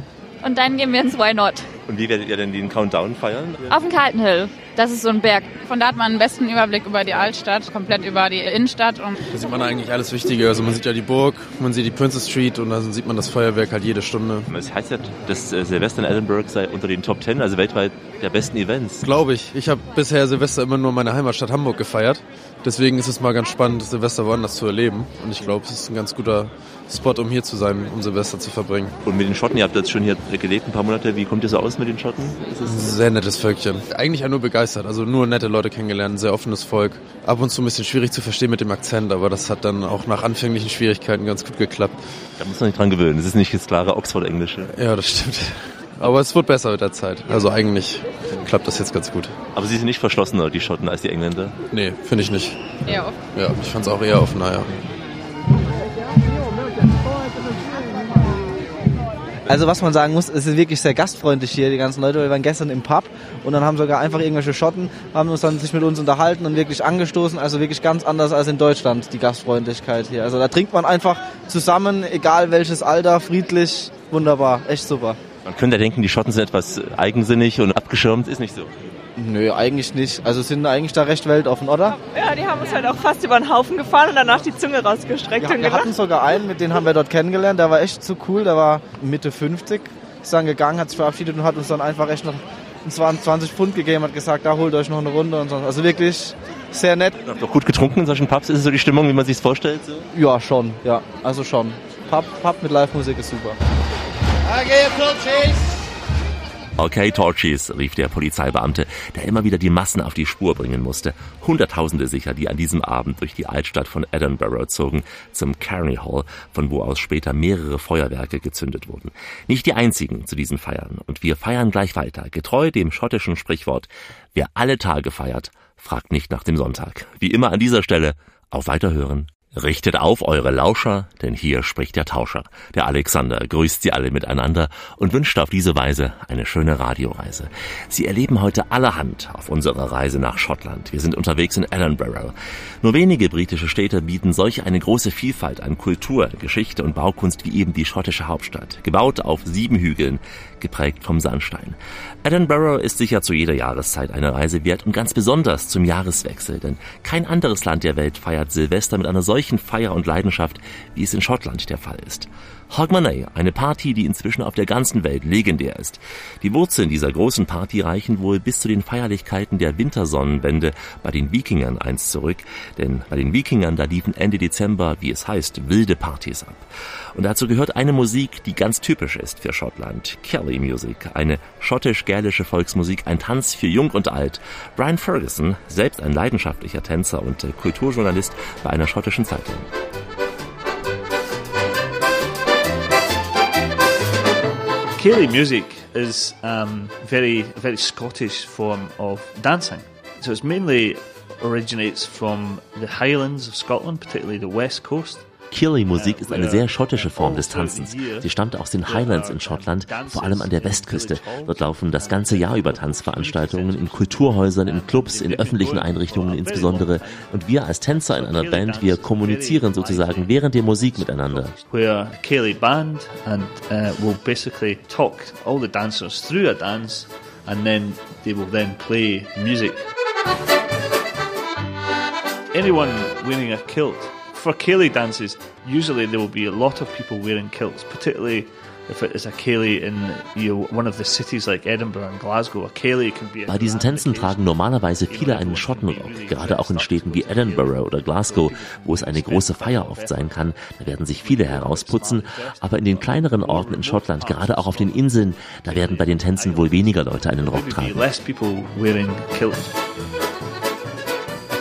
[0.45, 1.55] und dann gehen wir ins Why Not.
[1.87, 3.55] Und wie werdet ihr denn den Countdown feiern?
[3.69, 4.49] Auf dem Kalten Hill.
[4.79, 5.43] Das ist so ein Berg.
[5.67, 9.01] Von da hat man einen besten Überblick über die Altstadt, komplett über die Innenstadt.
[9.01, 10.47] Und Da sieht man eigentlich alles Wichtige.
[10.47, 13.17] Also man sieht ja die Burg, man sieht die Princess Street und dann sieht man
[13.17, 14.41] das Feuerwerk halt jede Stunde.
[14.57, 17.91] Es heißt ja, dass äh, Silvester in Edinburgh sei unter den Top 10, also weltweit
[18.21, 19.01] der besten Events.
[19.01, 19.51] Glaube ich.
[19.53, 22.23] Ich habe bisher Silvester immer nur meine Heimatstadt Hamburg gefeiert.
[22.63, 25.05] Deswegen ist es mal ganz spannend, Silvester woanders zu erleben.
[25.25, 26.49] Und ich glaube, es ist ein ganz guter
[26.89, 28.87] Spot, um hier zu sein, um Silvester zu verbringen.
[29.05, 31.15] Und mit den Schotten, ihr habt jetzt schon hier gelebt ein paar Monate.
[31.17, 32.23] Wie kommt ihr so aus mit den Schotten?
[32.51, 33.75] Ist es Sehr nettes Völkchen.
[33.95, 34.68] Eigentlich auch nur begeistert.
[34.77, 36.93] Also nur nette Leute kennengelernt, ein sehr offenes Volk.
[37.25, 39.83] Ab und zu ein bisschen schwierig zu verstehen mit dem Akzent, aber das hat dann
[39.83, 41.95] auch nach anfänglichen Schwierigkeiten ganz gut geklappt.
[42.37, 43.17] da muss man sich dran gewöhnen.
[43.17, 44.67] Das ist nicht das klare Oxford-Englische.
[44.77, 45.39] Ja, das stimmt.
[45.99, 47.23] Aber es wird besser mit der Zeit.
[47.27, 47.99] Also eigentlich
[48.45, 49.27] klappt das jetzt ganz gut.
[49.55, 51.51] Aber sie sind nicht verschlossener, die Schotten, als die Engländer.
[51.71, 52.55] Nee, finde ich nicht.
[52.87, 53.13] eher oft.
[53.37, 54.63] Ja, ich fand es auch eher offener, ja.
[59.49, 62.21] Also was man sagen muss, es ist wirklich sehr gastfreundlich hier, die ganzen Leute.
[62.21, 63.03] Wir waren gestern im Pub
[63.43, 66.55] und dann haben sogar einfach irgendwelche Schotten, haben uns dann sich mit uns unterhalten und
[66.55, 67.39] wirklich angestoßen.
[67.39, 70.21] Also wirklich ganz anders als in Deutschland, die Gastfreundlichkeit hier.
[70.21, 75.15] Also da trinkt man einfach zusammen, egal welches Alter, friedlich, wunderbar, echt super.
[75.45, 78.27] Man könnte denken, die Schotten sind etwas eigensinnig und abgeschirmt.
[78.27, 78.65] Ist nicht so.
[79.25, 80.25] Nö, eigentlich nicht.
[80.25, 81.97] Also sind eigentlich da recht weltoffen, oder?
[82.15, 84.83] Ja, die haben uns halt auch fast über den Haufen gefahren und danach die Zunge
[84.83, 85.81] rausgestreckt Ja, und wir gelacht.
[85.81, 88.55] hatten sogar einen, mit dem haben wir dort kennengelernt, der war echt so cool, der
[88.55, 89.81] war Mitte 50,
[90.21, 92.33] ist dann gegangen, hat sich verabschiedet und hat uns dann einfach echt noch
[92.89, 95.57] 20 Pfund gegeben, hat gesagt, da holt euch noch eine Runde und so.
[95.57, 96.33] Also wirklich
[96.71, 97.13] sehr nett.
[97.27, 98.49] Habt ihr auch gut getrunken in solchen Pubs?
[98.49, 99.81] Ist es so die Stimmung, wie man sich vorstellt?
[99.85, 99.93] So?
[100.17, 101.73] Ja, schon, ja, also schon.
[102.09, 103.49] Pub, Pub mit Live-Musik ist super.
[104.61, 105.78] Okay,
[106.87, 111.13] Torchies, rief der Polizeibeamte, der immer wieder die Massen auf die Spur bringen musste.
[111.45, 116.23] Hunderttausende sicher, die an diesem Abend durch die Altstadt von Edinburgh zogen, zum Carney Hall,
[116.53, 119.11] von wo aus später mehrere Feuerwerke gezündet wurden.
[119.47, 120.99] Nicht die einzigen zu diesen Feiern.
[121.05, 123.89] Und wir feiern gleich weiter, getreu dem schottischen Sprichwort,
[124.33, 127.07] wer alle Tage feiert, fragt nicht nach dem Sonntag.
[127.19, 128.13] Wie immer an dieser Stelle,
[128.49, 132.43] auf Weiterhören Richtet auf eure Lauscher, denn hier spricht der Tauscher.
[132.75, 137.49] Der Alexander grüßt sie alle miteinander und wünscht auf diese Weise eine schöne Radioreise.
[137.89, 140.93] Sie erleben heute allerhand auf unserer Reise nach Schottland.
[140.93, 142.31] Wir sind unterwegs in Edinburgh.
[142.83, 147.59] Nur wenige britische Städte bieten solch eine große Vielfalt an Kultur, Geschichte und Baukunst wie
[147.59, 148.83] eben die schottische Hauptstadt.
[148.83, 150.19] Gebaut auf sieben Hügeln,
[150.61, 151.75] geprägt vom Sandstein.
[152.23, 156.77] Edinburgh ist sicher zu jeder Jahreszeit eine Reise wert und ganz besonders zum Jahreswechsel, denn
[157.03, 160.59] kein anderes Land der Welt feiert Silvester mit einer solchen Feier und Leidenschaft,
[160.95, 162.29] wie es in Schottland der Fall ist.
[162.77, 165.99] Hogmanay, eine Party, die inzwischen auf der ganzen Welt legendär ist.
[166.43, 171.31] Die Wurzeln dieser großen Party reichen wohl bis zu den Feierlichkeiten der Wintersonnenwende bei den
[171.31, 172.37] Wikingern einst zurück,
[172.77, 176.55] denn bei den Wikingern da liefen Ende Dezember, wie es heißt, wilde Partys ab.
[177.15, 180.19] Und dazu gehört eine Musik, die ganz typisch ist für Schottland.
[180.21, 184.39] Kelly Music, eine schottisch-gälische Volksmusik, ein Tanz für Jung und Alt.
[184.75, 189.55] Brian Ferguson, selbst ein leidenschaftlicher Tänzer und Kulturjournalist bei einer schottischen Zeitung.
[194.99, 199.79] Ceilidh music is um, very very Scottish form of dancing.
[200.19, 200.97] So it mainly
[201.41, 205.17] originates from the Highlands of Scotland, particularly the west coast.
[205.51, 207.91] Kirli-Musik ist eine sehr schottische Form des Tanzens.
[207.91, 211.19] Sie stammt aus den Highlands in Schottland, vor allem an der Westküste.
[211.45, 216.99] Dort laufen das ganze Jahr über Tanzveranstaltungen in Kulturhäusern, in Clubs, in öffentlichen Einrichtungen insbesondere.
[217.31, 221.49] Und wir als Tänzer in einer Band, wir kommunizieren sozusagen während der Musik miteinander.
[221.71, 225.13] Where Ceilidh band and uh, will basically talk
[225.45, 227.07] all the dancers through a dance
[227.47, 229.73] and then they will then play music.
[232.53, 232.89] Anyone
[233.25, 233.95] wearing a kilt
[234.39, 238.47] for Ceilidh dances, usually there will be a lot of people wearing kilts, particularly
[238.89, 239.95] if it is a Ceilidh in
[240.35, 242.65] you know, one of the cities like Edinburgh and Glasgow.
[242.65, 246.79] A Ceilidh can be Bei diesen Tänzen tragen normalerweise viele einen Schottenrock, gerade auch in
[246.79, 248.51] Städten wie Edinburgh oder Glasgow,
[248.85, 250.53] wo es eine große Feier oft sein kann.
[250.79, 252.23] Da werden sich viele herausputzen,
[252.61, 256.05] aber in den kleineren Orten in Schottland, gerade auch auf den Inseln, da werden bei
[256.05, 257.93] den Tänzen wohl weniger Leute einen Rock tragen.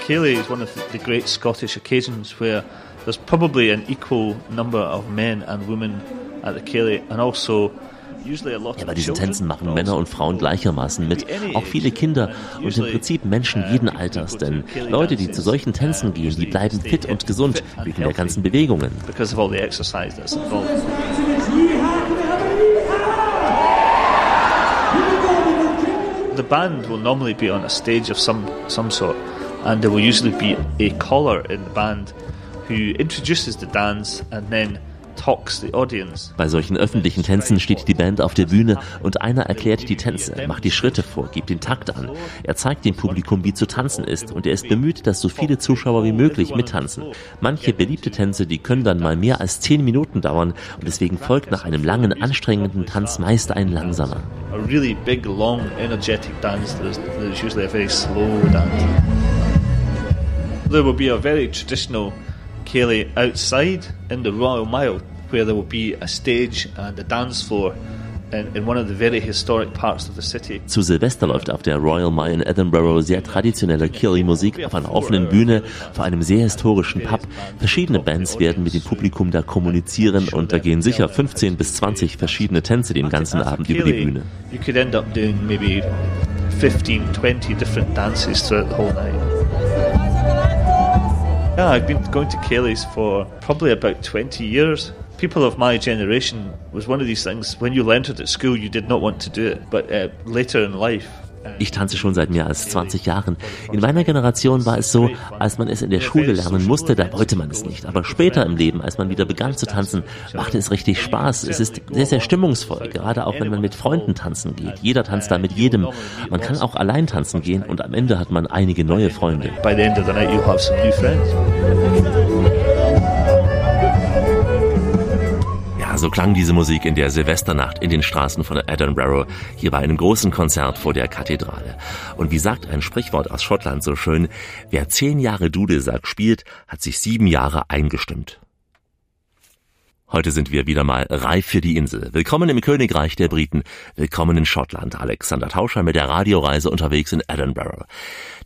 [0.09, 2.65] Ceilidh is one of the great Scottish occasions where
[3.05, 6.01] there's probably an equal number of men and women
[6.43, 7.71] at the Ceilidh and also
[8.25, 12.85] ja, bei diesen Tänzen machen Männer und Frauen gleichermaßen mit, auch viele Kinder und im
[12.85, 17.27] Prinzip Menschen jeden Alters, denn Leute, die zu solchen Tänzen gehen, die bleiben fit und
[17.27, 18.91] gesund wegen der ganzen Bewegungen.
[26.37, 29.17] The band will normally be on a stage of some some sort.
[29.69, 32.15] And there will usually be a caller in the band
[32.69, 34.79] who introduces the dance and then
[35.15, 36.33] talks the audience.
[36.39, 40.47] Bei solchen öffentlichen Tänzen steht die Band auf der Bühne und einer erklärt die Tänze,
[40.47, 42.11] macht die Schritte vor, gibt den Takt an.
[42.45, 45.59] Er zeigt dem Publikum, wie zu tanzen ist und er ist bemüht, dass so viele
[45.59, 47.05] Zuschauer wie möglich mittanzen.
[47.41, 51.51] Manche beliebte Tänze, die können dann mal mehr als zehn Minuten dauern und deswegen folgt
[51.51, 54.23] nach einem langen, anstrengenden Tanz meist ein langsamer.
[54.51, 56.75] A really big, long, energetic dance.
[56.79, 59.18] There's, there's usually a very slow dance.
[60.71, 62.13] There will be a very traditional
[62.67, 65.01] Ceilidh outside in the Royal Mile,
[65.31, 67.75] where there will be a stage and a dance floor
[68.33, 70.61] in, in one of the very historic parts of the city.
[70.67, 75.31] Zu Silvester läuft auf der Royal Mile in Edinburgh sehr traditionelle Ceilidh-Musik auf einer offenen
[75.31, 75.63] Bühne
[75.95, 77.21] vor einem sehr historischen Pub.
[77.59, 82.19] Verschiedene Bands werden mit dem Publikum da kommunizieren und da gehen sicher 15 bis 20
[82.19, 84.23] verschiedene Tänze den ganzen Abend über die Bühne.
[84.53, 85.83] You could end up doing maybe
[86.61, 89.38] 15, 20 different dances throughout the whole night.
[91.59, 94.93] Yeah, I've been going to Ceilidh's for probably about 20 years.
[95.17, 98.57] People of my generation was one of these things, when you learned it at school,
[98.57, 99.69] you did not want to do it.
[99.69, 101.09] But uh, later in life,
[101.59, 103.37] Ich tanze schon seit mehr als 20 Jahren.
[103.73, 107.13] In meiner Generation war es so, als man es in der Schule lernen musste, da
[107.13, 107.87] wollte man es nicht.
[107.87, 110.03] Aber später im Leben, als man wieder begann zu tanzen,
[110.35, 111.45] machte es richtig Spaß.
[111.45, 114.79] Es ist sehr, sehr stimmungsvoll, gerade auch wenn man mit Freunden tanzen geht.
[114.83, 115.89] Jeder tanzt da mit jedem.
[116.31, 119.51] Man kann auch allein tanzen gehen und am Ende hat man einige neue Freunde.
[119.63, 122.28] By the end of the night you'll have some new friends.
[125.99, 129.97] So klang diese Musik in der Silvesternacht in den Straßen von Edinburgh, hier bei einem
[129.97, 131.77] großen Konzert vor der Kathedrale.
[132.17, 134.29] Und wie sagt ein Sprichwort aus Schottland so schön,
[134.71, 138.39] wer zehn Jahre Dudelsack spielt, hat sich sieben Jahre eingestimmt.
[140.11, 142.09] Heute sind wir wieder mal reif für die Insel.
[142.13, 143.63] Willkommen im Königreich der Briten.
[143.95, 144.99] Willkommen in Schottland.
[144.99, 147.85] Alexander Tauscher mit der Radioreise unterwegs in Edinburgh.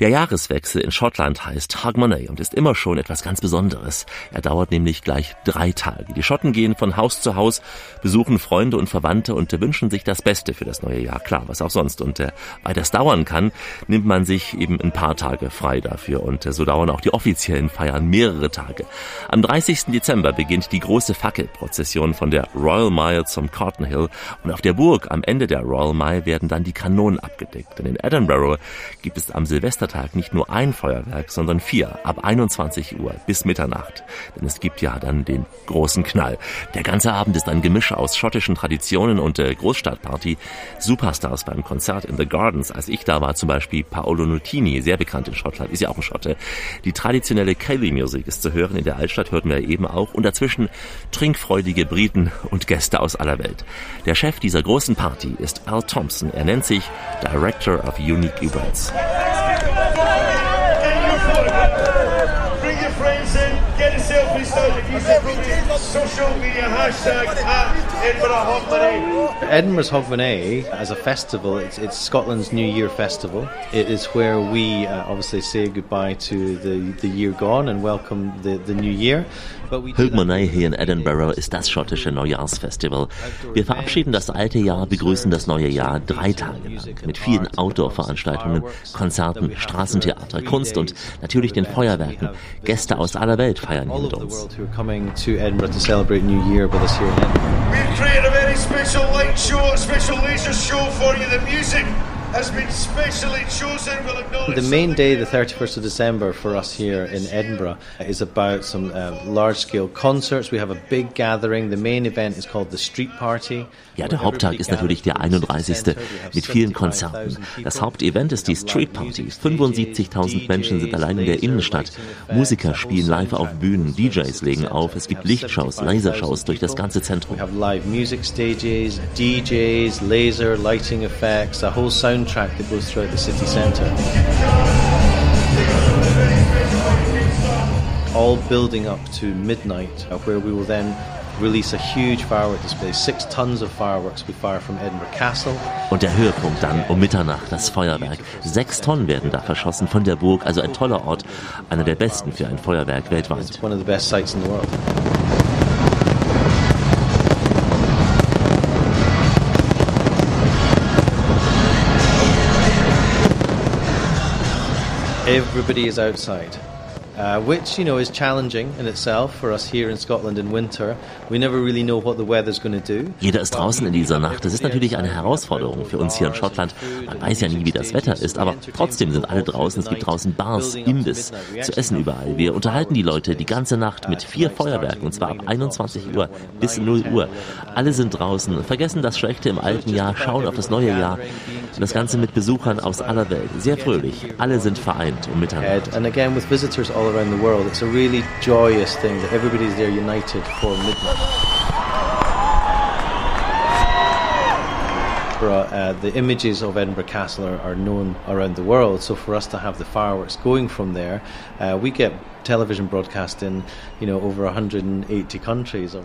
[0.01, 4.07] Der Jahreswechsel in Schottland heißt Hogmanay und ist immer schon etwas ganz Besonderes.
[4.33, 6.12] Er dauert nämlich gleich drei Tage.
[6.14, 7.62] Die Schotten gehen von Haus zu Haus,
[8.03, 11.20] besuchen Freunde und Verwandte und wünschen sich das Beste für das neue Jahr.
[11.20, 12.01] Klar, was auch sonst.
[12.01, 12.33] Und äh,
[12.64, 13.53] weil das dauern kann,
[13.87, 16.25] nimmt man sich eben ein paar Tage frei dafür.
[16.25, 18.85] Und äh, so dauern auch die offiziellen Feiern mehrere Tage.
[19.29, 19.85] Am 30.
[19.92, 24.09] Dezember beginnt die große Fackel Prozession von der Royal Mile zum Cotton Hill
[24.45, 27.79] und auf der Burg am Ende der Royal Mile werden dann die Kanonen abgedeckt.
[27.79, 28.59] Denn in Edinburgh
[29.03, 34.05] gibt es am Silvestertag nicht nur ein Feuerwerk, sondern vier ab 21 Uhr bis Mitternacht.
[34.37, 36.38] Denn es gibt ja dann den großen Knall.
[36.75, 40.37] Der ganze Abend ist ein Gemisch aus schottischen Traditionen und äh, Großstadtparty.
[40.79, 42.71] Superstars beim Konzert in The Gardens.
[42.71, 45.97] Als ich da war, zum Beispiel Paolo Nutini, sehr bekannt in Schottland, ist ja auch
[45.97, 46.37] ein Schotte.
[46.85, 48.77] Die traditionelle Kelly Music ist zu hören.
[48.77, 50.15] In der Altstadt hörten wir eben auch.
[50.15, 50.69] Und dazwischen
[51.42, 53.64] trinkfreudige Briten und Gäste aus aller Welt.
[54.07, 56.33] Der Chef dieser großen Party ist Al Thompson.
[56.33, 56.85] Er nennt sich
[57.20, 58.92] Director of Unique Events.
[62.61, 68.33] Bring your friends in, get a selfie started, use the social media hashtag at Edinburgh
[68.33, 69.43] Hogmanay.
[69.43, 73.49] Edinburgh's Hogmanay, as a festival, it's, it's Scotland's New Year festival.
[73.73, 78.33] It is where we uh, obviously say goodbye to the, the year gone and welcome
[78.43, 79.25] the, the new year.
[79.71, 83.09] Hogmanay hier in Edinburgh ist das schottische Neujahrsfestival.
[83.55, 88.65] Wir verabschieden das alte Jahr, begrüßen das neue Jahr drei Tage lang mit vielen Outdoor-Veranstaltungen,
[88.93, 92.31] Konzerten, Straßentheater, Kunst und natürlich den Feuerwerken.
[92.65, 94.49] Gäste aus aller Welt feiern hier mit uns.
[97.92, 98.22] Who are coming to Edinburgh to celebrate New Year with us here in Edinburgh.
[98.22, 101.28] We've created a very special light show, a special laser show for you.
[101.28, 102.12] The music
[104.55, 108.90] The main day, the 31st of December, for us here in Edinburgh is about some
[108.90, 110.51] uh, large scale concerts.
[110.51, 111.68] We have a big gathering.
[111.68, 113.66] The main event is called the Street Party.
[113.97, 115.95] Ja, der Haupttag ist natürlich der 31.
[116.35, 117.37] mit vielen Konzerten.
[117.62, 119.25] Das Hauptevent ist die Street Party.
[119.25, 121.92] 75.000 Menschen sind allein in der Innenstadt.
[122.33, 127.03] Musiker spielen live auf Bühnen, DJs legen auf, es gibt Lichtshows, Lasershows durch das ganze
[127.03, 127.37] Zentrum.
[127.37, 131.90] We have live music stages, DJs, laser, lighting effects, a whole
[132.24, 133.85] soundtrack that goes throughout the city centre.
[138.14, 140.94] All building up to midnight, uh, where we will then
[141.40, 142.92] release a huge firework display.
[142.92, 145.54] Six tons of fireworks we fire from Edinburgh Castle.
[145.90, 148.18] Und der Höhepunkt dann um Mitternacht, das Feuerwerk.
[148.42, 151.24] Sechs Tonnen werden da verschossen von der Burg, also ein toller Ort,
[151.70, 153.48] einer der besten für ein Feuerwerk weltweit.
[153.48, 154.68] It's one of the best sites in the world.
[165.33, 166.71] Everybody is outside.
[167.16, 170.96] Uh, which you know is challenging in itself for us here in Scotland in winter.
[171.29, 173.11] We never really know what the weather's going to do.
[173.20, 174.46] Jeder ist draußen in dieser Nacht.
[174.46, 176.75] Das ist natürlich eine Herausforderung für uns hier in Schottland.
[177.05, 179.83] Man weiß ja nie, wie das Wetter ist, aber trotzdem sind alle draußen.
[179.83, 182.38] Es gibt draußen Bars, Imbiss, zu essen überall.
[182.38, 186.31] Wir unterhalten die Leute die ganze Nacht mit vier Feuerwerken und zwar ab 21 Uhr
[186.61, 187.29] bis 0 Uhr.
[187.75, 191.18] Alle sind draußen, vergessen das Schlechte im alten Jahr, schauen auf das neue Jahr.
[191.75, 193.51] Und das Ganze mit Besuchern aus aller Welt.
[193.59, 194.29] Sehr fröhlich.
[194.38, 195.94] Alle sind vereint um Mitternacht.
[197.03, 201.17] All around the world, it's a really joyous thing that everybody's there united for midnight.
[205.43, 209.49] Uh, the images of Edinburgh Castle are, are known around the world, so for us
[209.49, 211.21] to have the fireworks going from there,
[211.59, 212.12] uh, we get
[212.44, 213.62] television broadcast in
[214.00, 215.96] you know over 180 countries.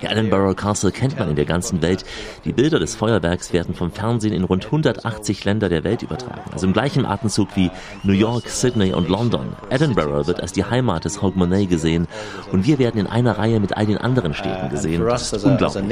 [0.00, 2.04] Ja, Edinburgh Castle kennt man in der ganzen Welt.
[2.44, 6.42] Die Bilder des Feuerwerks werden vom Fernsehen in rund 180 Länder der Welt übertragen.
[6.52, 7.70] Also im gleichen Atemzug wie
[8.02, 9.54] New York, Sydney und London.
[9.70, 12.06] Edinburgh wird als die Heimat des Hogmanay gesehen
[12.52, 15.00] und wir werden in einer Reihe mit all den anderen Städten gesehen.
[15.04, 15.84] Das ist unglaublich.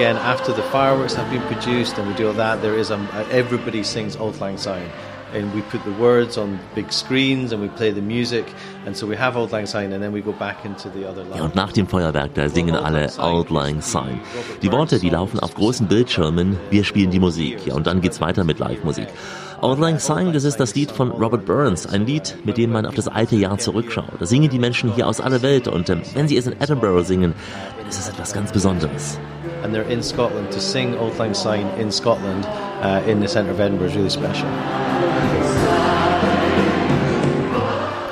[0.00, 2.96] Again, after the fireworks have been produced and we do all that, there is a,
[3.30, 4.90] everybody sings Old Lang Syne.
[5.34, 8.46] And we put the words on big screens and we play the music.
[8.86, 11.26] And so we have Old Lang Syne and then we go back into the other
[11.36, 14.20] Ja, und nach dem Feuerwerk, da singen alle Auld Lang Syne.
[14.62, 17.66] Die Worte, die laufen auf großen Bildschirmen, wir spielen die Musik.
[17.66, 19.08] Ja, und dann geht's weiter mit Live-Musik.
[19.60, 22.86] Auld Lang Syne, das ist das Lied von Robert Burns, ein Lied, mit dem man
[22.86, 24.18] auf das alte Jahr zurückschaut.
[24.18, 27.02] Da singen die Menschen hier aus aller Welt und ähm, wenn sie es in Edinburgh
[27.02, 27.34] singen,
[27.78, 29.18] dann ist es etwas ganz Besonderes.
[29.62, 33.50] And they're in Scotland to sing Old Lang Syne in Scotland uh, in the centre
[33.50, 34.48] of Edinburgh is really special.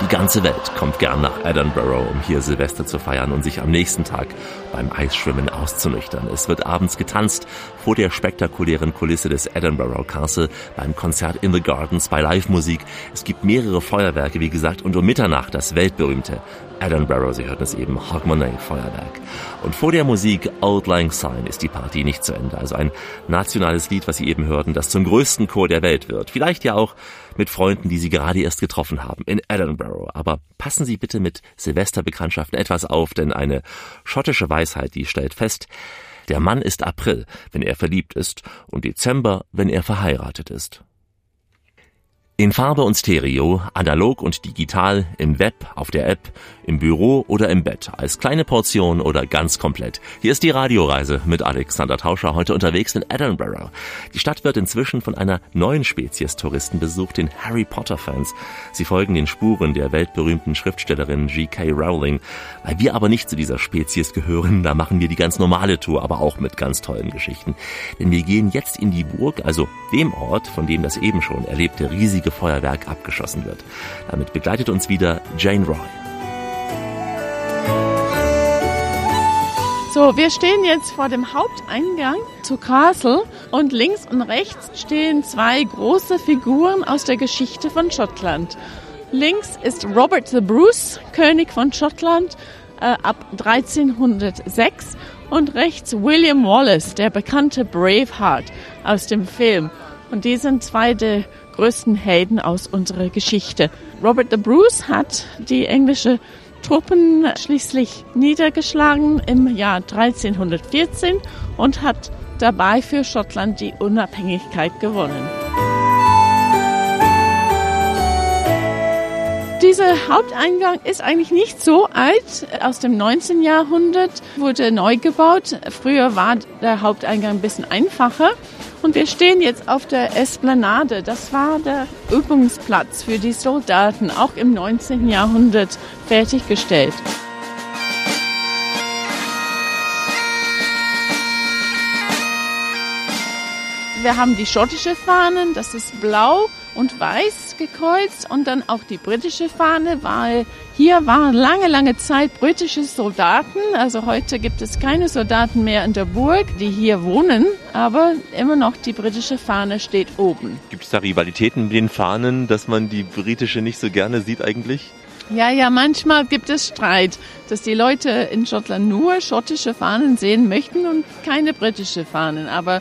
[0.09, 3.71] Die ganze Welt kommt gern nach Edinburgh, um hier Silvester zu feiern und sich am
[3.71, 4.29] nächsten Tag
[4.73, 6.29] beim Eisschwimmen auszunüchtern.
[6.33, 7.47] Es wird abends getanzt
[7.85, 12.81] vor der spektakulären Kulisse des Edinburgh Castle beim Konzert in the Gardens bei Live-Musik.
[13.13, 16.41] Es gibt mehrere Feuerwerke, wie gesagt, und um Mitternacht das weltberühmte
[16.81, 19.21] Edinburgh, Sie hörten es eben, Hogmanay Feuerwerk.
[19.63, 22.57] Und vor der Musik Old Lang Syne ist die Party nicht zu Ende.
[22.57, 22.93] Also ein
[23.27, 26.31] nationales Lied, was Sie eben hörten, das zum größten Chor der Welt wird.
[26.31, 26.95] Vielleicht ja auch
[27.39, 30.11] mit Freunden, die Sie gerade erst getroffen haben in Edinburgh.
[30.13, 33.63] Aber passen Sie bitte mit Silvesterbekanntschaften etwas auf, denn eine
[34.05, 35.69] schottische Weisheit, die stellt fest,
[36.29, 40.85] der Mann ist April, wenn er verliebt ist, und Dezember, wenn er verheiratet ist.
[42.41, 46.21] In Farbe und Stereo, analog und digital, im Web, auf der App,
[46.69, 50.01] im Büro oder im Bett, als kleine Portion oder ganz komplett.
[50.21, 53.71] Hier ist die Radioreise mit Alexander Tauscher heute unterwegs in Edinburgh.
[54.15, 58.33] Die Stadt wird inzwischen von einer neuen Spezies Touristen besucht, den Harry Potter Fans.
[58.71, 61.71] Sie folgen den Spuren der weltberühmten Schriftstellerin G.K.
[61.73, 62.21] Rowling.
[62.63, 66.05] Weil wir aber nicht zu dieser Spezies gehören, da machen wir die ganz normale Tour,
[66.05, 67.57] aber auch mit ganz tollen Geschichten.
[67.99, 71.45] Denn wir gehen jetzt in die Burg, also dem Ort, von dem das eben schon
[71.47, 73.65] erlebte riesige Feuerwerk abgeschossen wird.
[74.11, 75.77] Damit begleitet uns wieder Jane Roy.
[79.95, 85.65] So, wir stehen jetzt vor dem Haupteingang zu Castle und links und rechts stehen zwei
[85.65, 88.57] große Figuren aus der Geschichte von Schottland.
[89.11, 92.37] Links ist Robert the Bruce, König von Schottland
[92.81, 94.97] äh, ab 1306
[95.31, 98.45] und rechts William Wallace, der bekannte Braveheart
[98.85, 99.71] aus dem Film.
[100.11, 101.25] Und die sind zwei der
[101.59, 103.69] größten Helden aus unserer Geschichte.
[104.03, 106.21] Robert the Bruce hat die englische
[106.63, 111.17] Truppen schließlich niedergeschlagen im Jahr 1314
[111.57, 115.29] und hat dabei für Schottland die Unabhängigkeit gewonnen.
[119.63, 122.47] Dieser Haupteingang ist eigentlich nicht so alt.
[122.61, 123.43] Aus dem 19.
[123.43, 125.59] Jahrhundert wurde neu gebaut.
[125.71, 128.31] Früher war der Haupteingang ein bisschen einfacher.
[128.83, 131.03] Und wir stehen jetzt auf der Esplanade.
[131.03, 135.09] Das war der Übungsplatz für die Soldaten, auch im 19.
[135.09, 136.95] Jahrhundert fertiggestellt.
[144.03, 146.49] Wir haben die schottische Fahnen, das ist blau
[146.79, 152.39] und weiß gekreuzt und dann auch die britische Fahne, weil hier waren lange, lange Zeit
[152.39, 153.59] britische Soldaten.
[153.77, 158.55] Also heute gibt es keine Soldaten mehr in der Burg, die hier wohnen, aber immer
[158.55, 160.61] noch die britische Fahne steht oben.
[160.71, 164.41] Gibt es da Rivalitäten mit den Fahnen, dass man die britische nicht so gerne sieht
[164.41, 164.93] eigentlich?
[165.31, 167.19] Ja, ja, manchmal gibt es Streit,
[167.49, 172.49] dass die Leute in Schottland nur schottische Fahnen sehen möchten und keine britische Fahnen.
[172.49, 172.81] Aber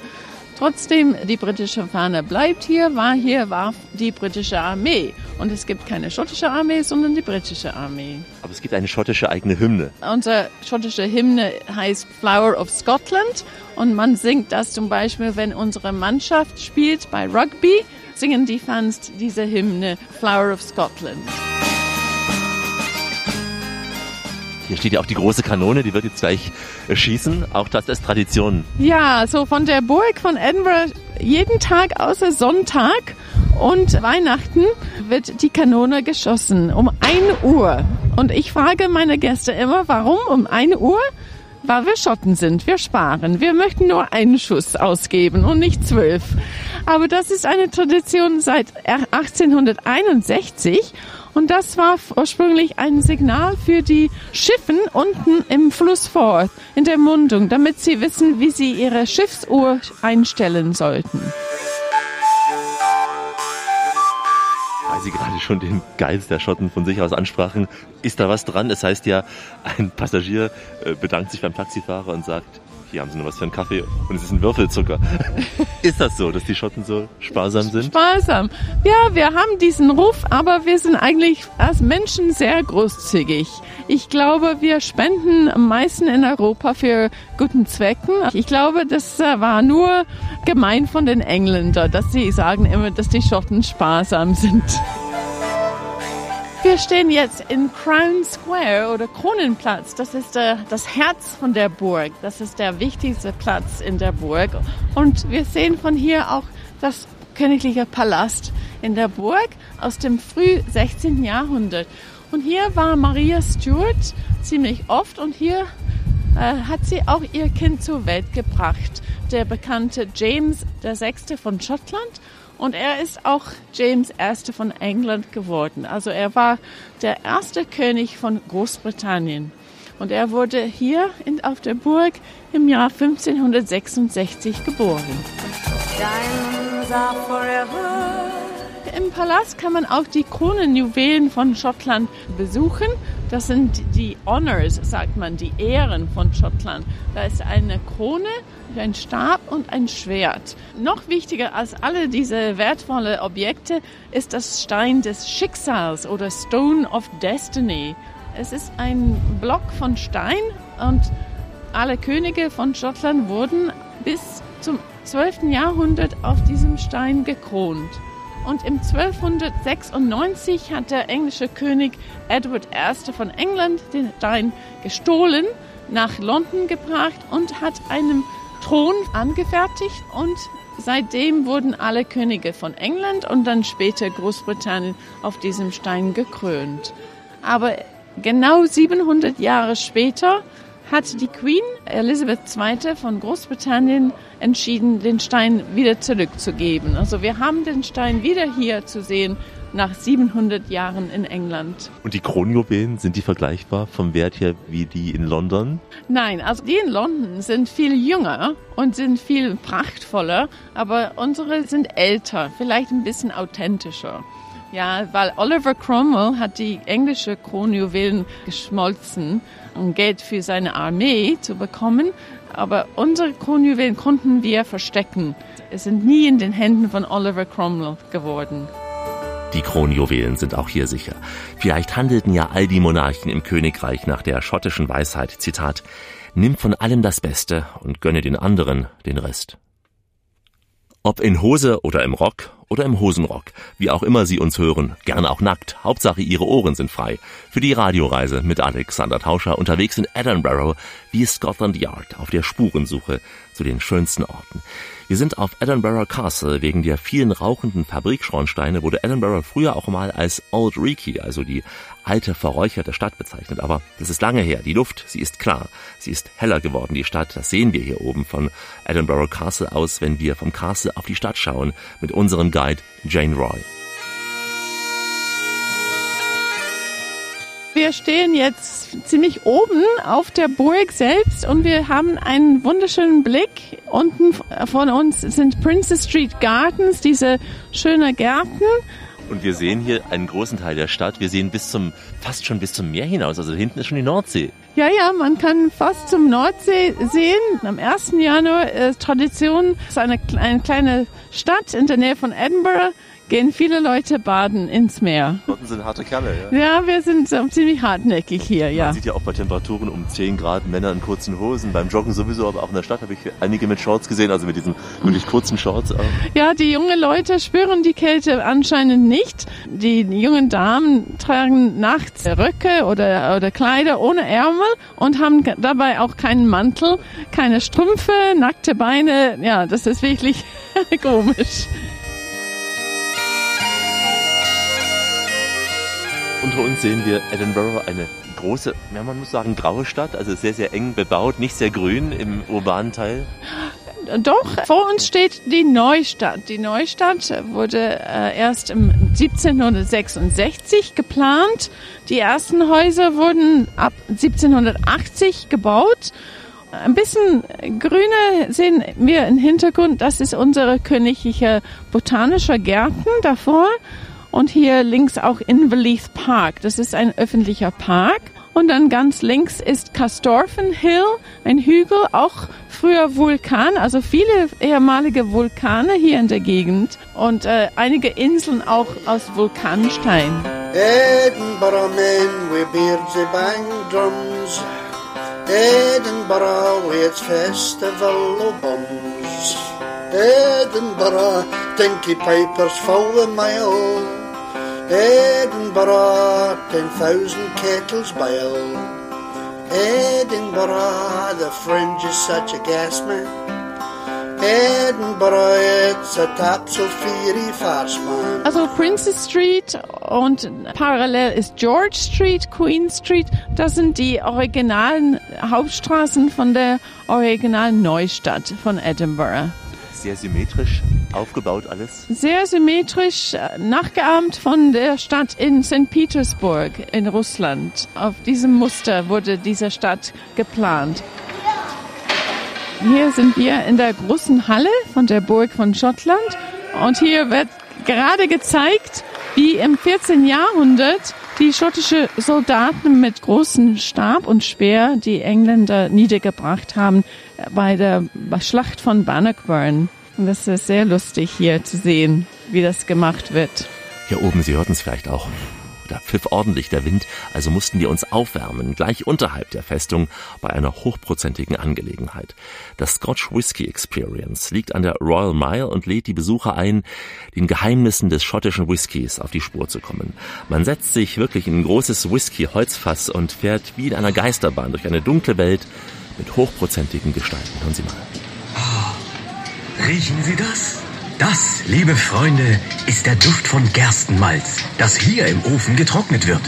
[0.58, 5.14] Trotzdem, die britische Fahne bleibt hier, war hier, war die britische Armee.
[5.38, 8.20] Und es gibt keine schottische Armee, sondern die britische Armee.
[8.42, 9.92] Aber es gibt eine schottische eigene Hymne.
[10.02, 13.46] Unsere schottische Hymne heißt Flower of Scotland.
[13.76, 17.86] Und man singt das zum Beispiel, wenn unsere Mannschaft spielt bei Rugby,
[18.16, 21.22] singen die Fans diese Hymne Flower of Scotland.
[24.68, 26.52] Hier steht ja auch die große Kanone, die wird jetzt gleich
[26.88, 27.46] äh, schießen.
[27.54, 28.66] Auch das ist Tradition.
[28.80, 33.16] Ja, so von der Burg von Edinburgh jeden Tag außer Sonntag
[33.60, 34.66] und Weihnachten
[35.08, 37.86] wird die Kanone geschossen um 1 Uhr.
[38.18, 41.00] Und ich frage meine Gäste immer, warum um 1 Uhr?
[41.64, 43.42] Weil wir Schotten sind, wir sparen.
[43.42, 46.24] Wir möchten nur einen Schuss ausgeben und nicht zwölf.
[46.86, 50.94] Aber das ist eine Tradition seit 1861
[51.38, 56.98] und das war ursprünglich ein Signal für die Schiffen unten im Fluss Forth, in der
[56.98, 61.22] Mundung, damit sie wissen, wie sie ihre Schiffsuhr einstellen sollten.
[64.90, 67.68] Weil Sie gerade schon den Geist der Schotten von sich aus ansprachen,
[68.02, 68.72] ist da was dran?
[68.72, 69.24] Es heißt ja,
[69.78, 70.50] ein Passagier
[70.84, 72.62] äh, bedankt sich beim Taxifahrer und sagt,
[72.98, 74.98] hier haben Sie noch was für einen Kaffee und es ist ein Würfelzucker.
[75.84, 77.86] ist das so, dass die Schotten so sparsam sind?
[77.86, 78.50] Sparsam.
[78.84, 83.48] Ja, wir haben diesen Ruf, aber wir sind eigentlich als Menschen sehr großzügig.
[83.88, 88.16] Ich glaube, wir spenden am meisten in Europa für guten Zwecken.
[88.34, 90.06] Ich glaube, das äh, war nur
[90.48, 94.64] gemein von den Engländern, dass sie sagen immer, dass die Schotten sparsam sind.
[96.68, 99.96] Wir stehen jetzt in Crown Square oder Kronenplatz.
[99.96, 102.12] Das ist äh, das Herz von der Burg.
[102.22, 104.50] Das ist der wichtigste Platz in der Burg.
[104.94, 106.44] Und wir sehen von hier auch
[106.82, 108.52] das königliche Palast
[108.82, 109.48] in der Burg
[109.80, 111.24] aus dem früh 16.
[111.24, 111.88] Jahrhundert.
[112.32, 115.68] Und hier war Maria Stuart ziemlich oft und hier
[116.36, 119.02] äh, hat sie auch ihr Kind zur Welt gebracht,
[119.32, 121.38] der bekannte James VI.
[121.38, 122.20] von Schottland.
[122.58, 123.44] Und er ist auch
[123.74, 124.52] James I.
[124.52, 125.86] von England geworden.
[125.86, 126.58] Also er war
[127.02, 129.52] der erste König von Großbritannien.
[130.00, 132.14] Und er wurde hier in, auf der Burg
[132.54, 135.04] im Jahr 1566 geboren.
[138.96, 142.88] Im Palast kann man auch die Kronenjuwelen von Schottland besuchen.
[143.30, 146.86] Das sind die Honors, sagt man, die Ehren von Schottland.
[147.14, 148.30] Da ist eine Krone,
[148.80, 150.56] ein Stab und ein Schwert.
[150.78, 157.10] Noch wichtiger als alle diese wertvollen Objekte ist das Stein des Schicksals oder Stone of
[157.22, 157.96] Destiny.
[158.38, 160.36] Es ist ein Block von Stein
[160.80, 161.02] und
[161.74, 163.72] alle Könige von Schottland wurden
[164.04, 165.44] bis zum 12.
[165.44, 167.90] Jahrhundert auf diesem Stein gekront.
[168.46, 171.98] Und im 1296 hat der englische König
[172.30, 173.12] Edward I.
[173.12, 174.54] von England den Stein
[174.84, 175.46] gestohlen,
[175.90, 178.24] nach London gebracht und hat einen
[178.68, 180.38] Thron angefertigt und
[180.78, 184.94] seitdem wurden alle Könige von England und dann später Großbritannien
[185.24, 186.94] auf diesem Stein gekrönt.
[187.42, 187.78] Aber
[188.22, 190.44] genau 700 Jahre später
[190.92, 192.98] hat die Queen Elizabeth II.
[192.98, 194.12] von Großbritannien
[194.42, 196.98] entschieden, den Stein wieder zurückzugeben.
[196.98, 199.38] Also wir haben den Stein wieder hier zu sehen
[199.74, 201.92] nach 700 Jahren in England.
[202.04, 205.80] Und die Kronjuwelen, sind die vergleichbar vom Wert her wie die in London?
[206.08, 211.98] Nein, also die in London sind viel jünger und sind viel prachtvoller, aber unsere sind
[211.98, 214.24] älter, vielleicht ein bisschen authentischer.
[214.74, 219.40] Ja, weil Oliver Cromwell hat die englische Kronjuwelen geschmolzen,
[219.76, 222.12] um Geld für seine Armee zu bekommen.
[222.52, 225.36] Aber unsere Kronjuwelen konnten wir verstecken.
[225.72, 228.68] Es sind nie in den Händen von Oliver Cromwell geworden.
[229.54, 231.16] Die Kronjuwelen sind auch hier sicher.
[231.58, 235.84] Vielleicht handelten ja all die Monarchen im Königreich nach der schottischen Weisheit, Zitat,
[236.36, 239.58] Nimm von allem das Beste und gönne den anderen den Rest.
[241.02, 243.46] Ob in Hose oder im Rock oder im Hosenrock,
[243.78, 247.18] wie auch immer Sie uns hören, gerne auch nackt, Hauptsache Ihre Ohren sind frei.
[247.50, 250.76] Für die Radioreise mit Alexander Tauscher unterwegs in Edinburgh
[251.12, 253.22] wie Scotland Yard auf der Spurensuche
[253.54, 254.62] zu den schönsten Orten.
[255.08, 256.62] Wir sind auf Edinburgh Castle.
[256.62, 261.64] Wegen der vielen rauchenden Fabrikschornsteine wurde Edinburgh früher auch mal als Old Reekie, also die
[262.04, 263.62] alte verräucherte Stadt bezeichnet.
[263.62, 264.60] Aber das ist lange her.
[264.66, 265.70] Die Luft, sie ist klar.
[265.98, 267.38] Sie ist heller geworden, die Stadt.
[267.38, 268.52] Das sehen wir hier oben von
[268.84, 273.36] Edinburgh Castle aus, wenn wir vom Castle auf die Stadt schauen mit unserem Guide Jane
[273.36, 273.64] Roy.
[277.78, 283.78] Wir stehen jetzt ziemlich oben auf der Burg selbst und wir haben einen wunderschönen Blick.
[283.86, 284.34] Unten
[284.66, 287.38] von uns sind Princess Street Gardens, diese
[287.72, 288.64] schönen Gärten.
[289.30, 291.20] Und wir sehen hier einen großen Teil der Stadt.
[291.20, 293.38] Wir sehen bis zum, fast schon bis zum Meer hinaus.
[293.38, 294.50] Also hinten ist schon die Nordsee.
[294.76, 297.60] Ja, ja, man kann fast zum Nordsee sehen.
[297.62, 298.14] Am 1.
[298.18, 302.92] Januar ist Tradition, ist eine, eine kleine Stadt in der Nähe von Edinburgh
[303.30, 305.40] gehen viele Leute baden ins Meer.
[305.46, 306.58] Schotten sind harte Kerle, ja?
[306.58, 308.86] Ja, wir sind so ziemlich hartnäckig hier, ja.
[308.86, 311.72] Man sieht ja auch bei Temperaturen um 10 Grad Männer in kurzen Hosen.
[311.74, 314.46] Beim Joggen sowieso, aber auch in der Stadt habe ich einige mit Shorts gesehen, also
[314.46, 315.92] mit diesen wirklich kurzen Shorts.
[315.92, 316.00] Auch.
[316.34, 319.46] Ja, die jungen Leute spüren die Kälte anscheinend nicht.
[319.66, 326.18] Die jungen Damen tragen nachts Röcke oder, oder Kleider ohne Ärmel und haben dabei auch
[326.18, 326.98] keinen Mantel,
[327.32, 329.38] keine Strümpfe, nackte Beine.
[329.42, 330.44] Ja, das ist wirklich
[331.02, 331.68] komisch.
[336.44, 340.54] Unter uns sehen wir Edinburgh, eine große, ja, man muss sagen, graue Stadt, also sehr,
[340.54, 343.26] sehr eng bebaut, nicht sehr grün im urbanen Teil.
[344.20, 346.48] Doch, vor uns steht die Neustadt.
[346.48, 351.72] Die Neustadt wurde äh, erst im 1766 geplant.
[352.08, 356.12] Die ersten Häuser wurden ab 1780 gebaut.
[356.72, 357.44] Ein bisschen
[357.80, 360.02] grüne sehen wir im Hintergrund.
[360.02, 361.62] Das ist unsere königliche
[361.92, 363.68] botanischer Gärten davor.
[364.32, 366.62] Und hier links auch Inverleith Park.
[366.62, 368.22] Das ist ein öffentlicher Park.
[368.54, 371.06] Und dann ganz links ist Castorfen Hill,
[371.44, 377.68] ein Hügel, auch früher Vulkan, also viele ehemalige Vulkane hier in der Gegend und äh,
[377.76, 380.44] einige Inseln auch aus Vulkanstein.
[380.74, 384.62] Edinburgh men with beards they bang drums.
[385.48, 389.77] Edinburgh with its festival of bums.
[390.14, 391.44] Edinburgh,
[391.78, 394.18] dinky pipers fill the mile.
[394.90, 398.78] Edinburgh, ten thousand kettles boil.
[399.70, 403.28] Edinburgh, the fringe is such a gas man.
[404.40, 408.46] Edinburgh, it's a tapsel fiery farce, man.
[408.46, 409.78] Also Princess Street
[410.08, 413.28] und parallel ist George Street, Queen Street.
[413.56, 416.80] Das sind die originalen Hauptstraßen von der
[417.10, 419.50] originalen Neustadt von Edinburgh.
[420.02, 422.06] Sehr symmetrisch aufgebaut alles.
[422.08, 425.90] Sehr symmetrisch, äh, nachgeahmt von der Stadt in St.
[425.90, 427.88] Petersburg in Russland.
[427.96, 431.02] Auf diesem Muster wurde diese Stadt geplant.
[432.82, 436.38] Hier sind wir in der großen Halle von der Burg von Schottland
[436.86, 437.48] und hier wird
[437.86, 440.28] gerade gezeigt, wie im 14.
[440.28, 447.04] Jahrhundert die schottische Soldaten mit großem Stab und Speer die Engländer niedergebracht haben
[447.54, 448.04] bei der
[448.40, 449.90] Schlacht von Bannockburn.
[450.18, 453.68] Und das ist sehr lustig hier zu sehen, wie das gemacht wird.
[454.08, 455.28] Hier oben, Sie hörten es vielleicht auch.
[455.88, 460.08] Da pfiff ordentlich der Wind, also mussten wir uns aufwärmen, gleich unterhalb der Festung,
[460.42, 462.36] bei einer hochprozentigen Angelegenheit.
[462.76, 466.84] Das Scotch Whisky Experience liegt an der Royal Mile und lädt die Besucher ein,
[467.36, 470.14] den Geheimnissen des schottischen Whiskys auf die Spur zu kommen.
[470.50, 474.86] Man setzt sich wirklich in ein großes Whisky-Holzfass und fährt wie in einer Geisterbahn durch
[474.86, 475.66] eine dunkle Welt
[476.18, 477.50] mit hochprozentigen Gestalten.
[477.62, 477.96] Hören Sie mal.
[479.88, 480.80] Riechen Sie das?
[481.20, 486.42] Das, liebe Freunde, ist der Duft von Gerstenmalz, das hier im Ofen getrocknet wird.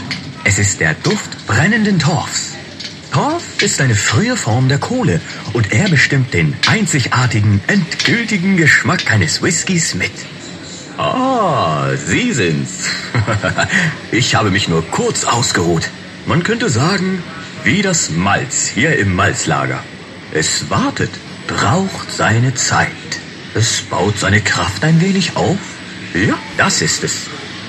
[0.44, 2.54] Es ist der Duft brennenden Torfs.
[3.12, 5.20] Torf ist eine frühe Form der Kohle
[5.52, 10.12] und er bestimmt den einzigartigen, endgültigen Geschmack eines Whiskys mit.
[10.96, 12.84] Ah, Sie sind's.
[14.12, 15.88] ich habe mich nur kurz ausgeruht.
[16.26, 17.22] Man könnte sagen,
[17.64, 19.82] wie das Malz hier im Malzlager.
[20.32, 21.10] Es wartet,
[21.46, 22.88] braucht seine Zeit.
[23.54, 25.58] Es baut seine Kraft ein wenig auf.
[26.14, 27.26] Ja, das ist es.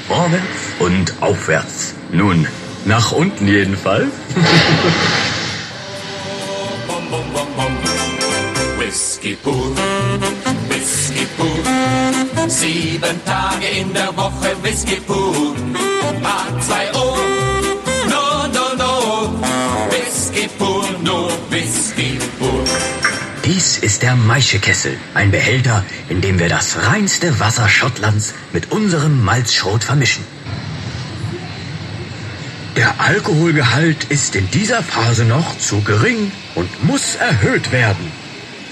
[0.07, 0.45] Vorwärts
[0.79, 1.93] und aufwärts.
[2.11, 2.47] Nun,
[2.85, 4.11] nach unten jedenfalls.
[8.77, 9.75] Whisky pur,
[10.69, 12.49] Whisky pur.
[12.49, 15.55] Sieben Tage in der Woche Whisky pur.
[16.21, 17.17] Mal zwei O,
[21.61, 22.63] nur Whisky pur.
[23.45, 29.23] Dies ist der Maischekessel, ein Behälter, in dem wir das reinste Wasser Schottlands mit unserem
[29.23, 30.23] Malzschrot vermischen.
[32.75, 38.11] Der Alkoholgehalt ist in dieser Phase noch zu gering und muss erhöht werden.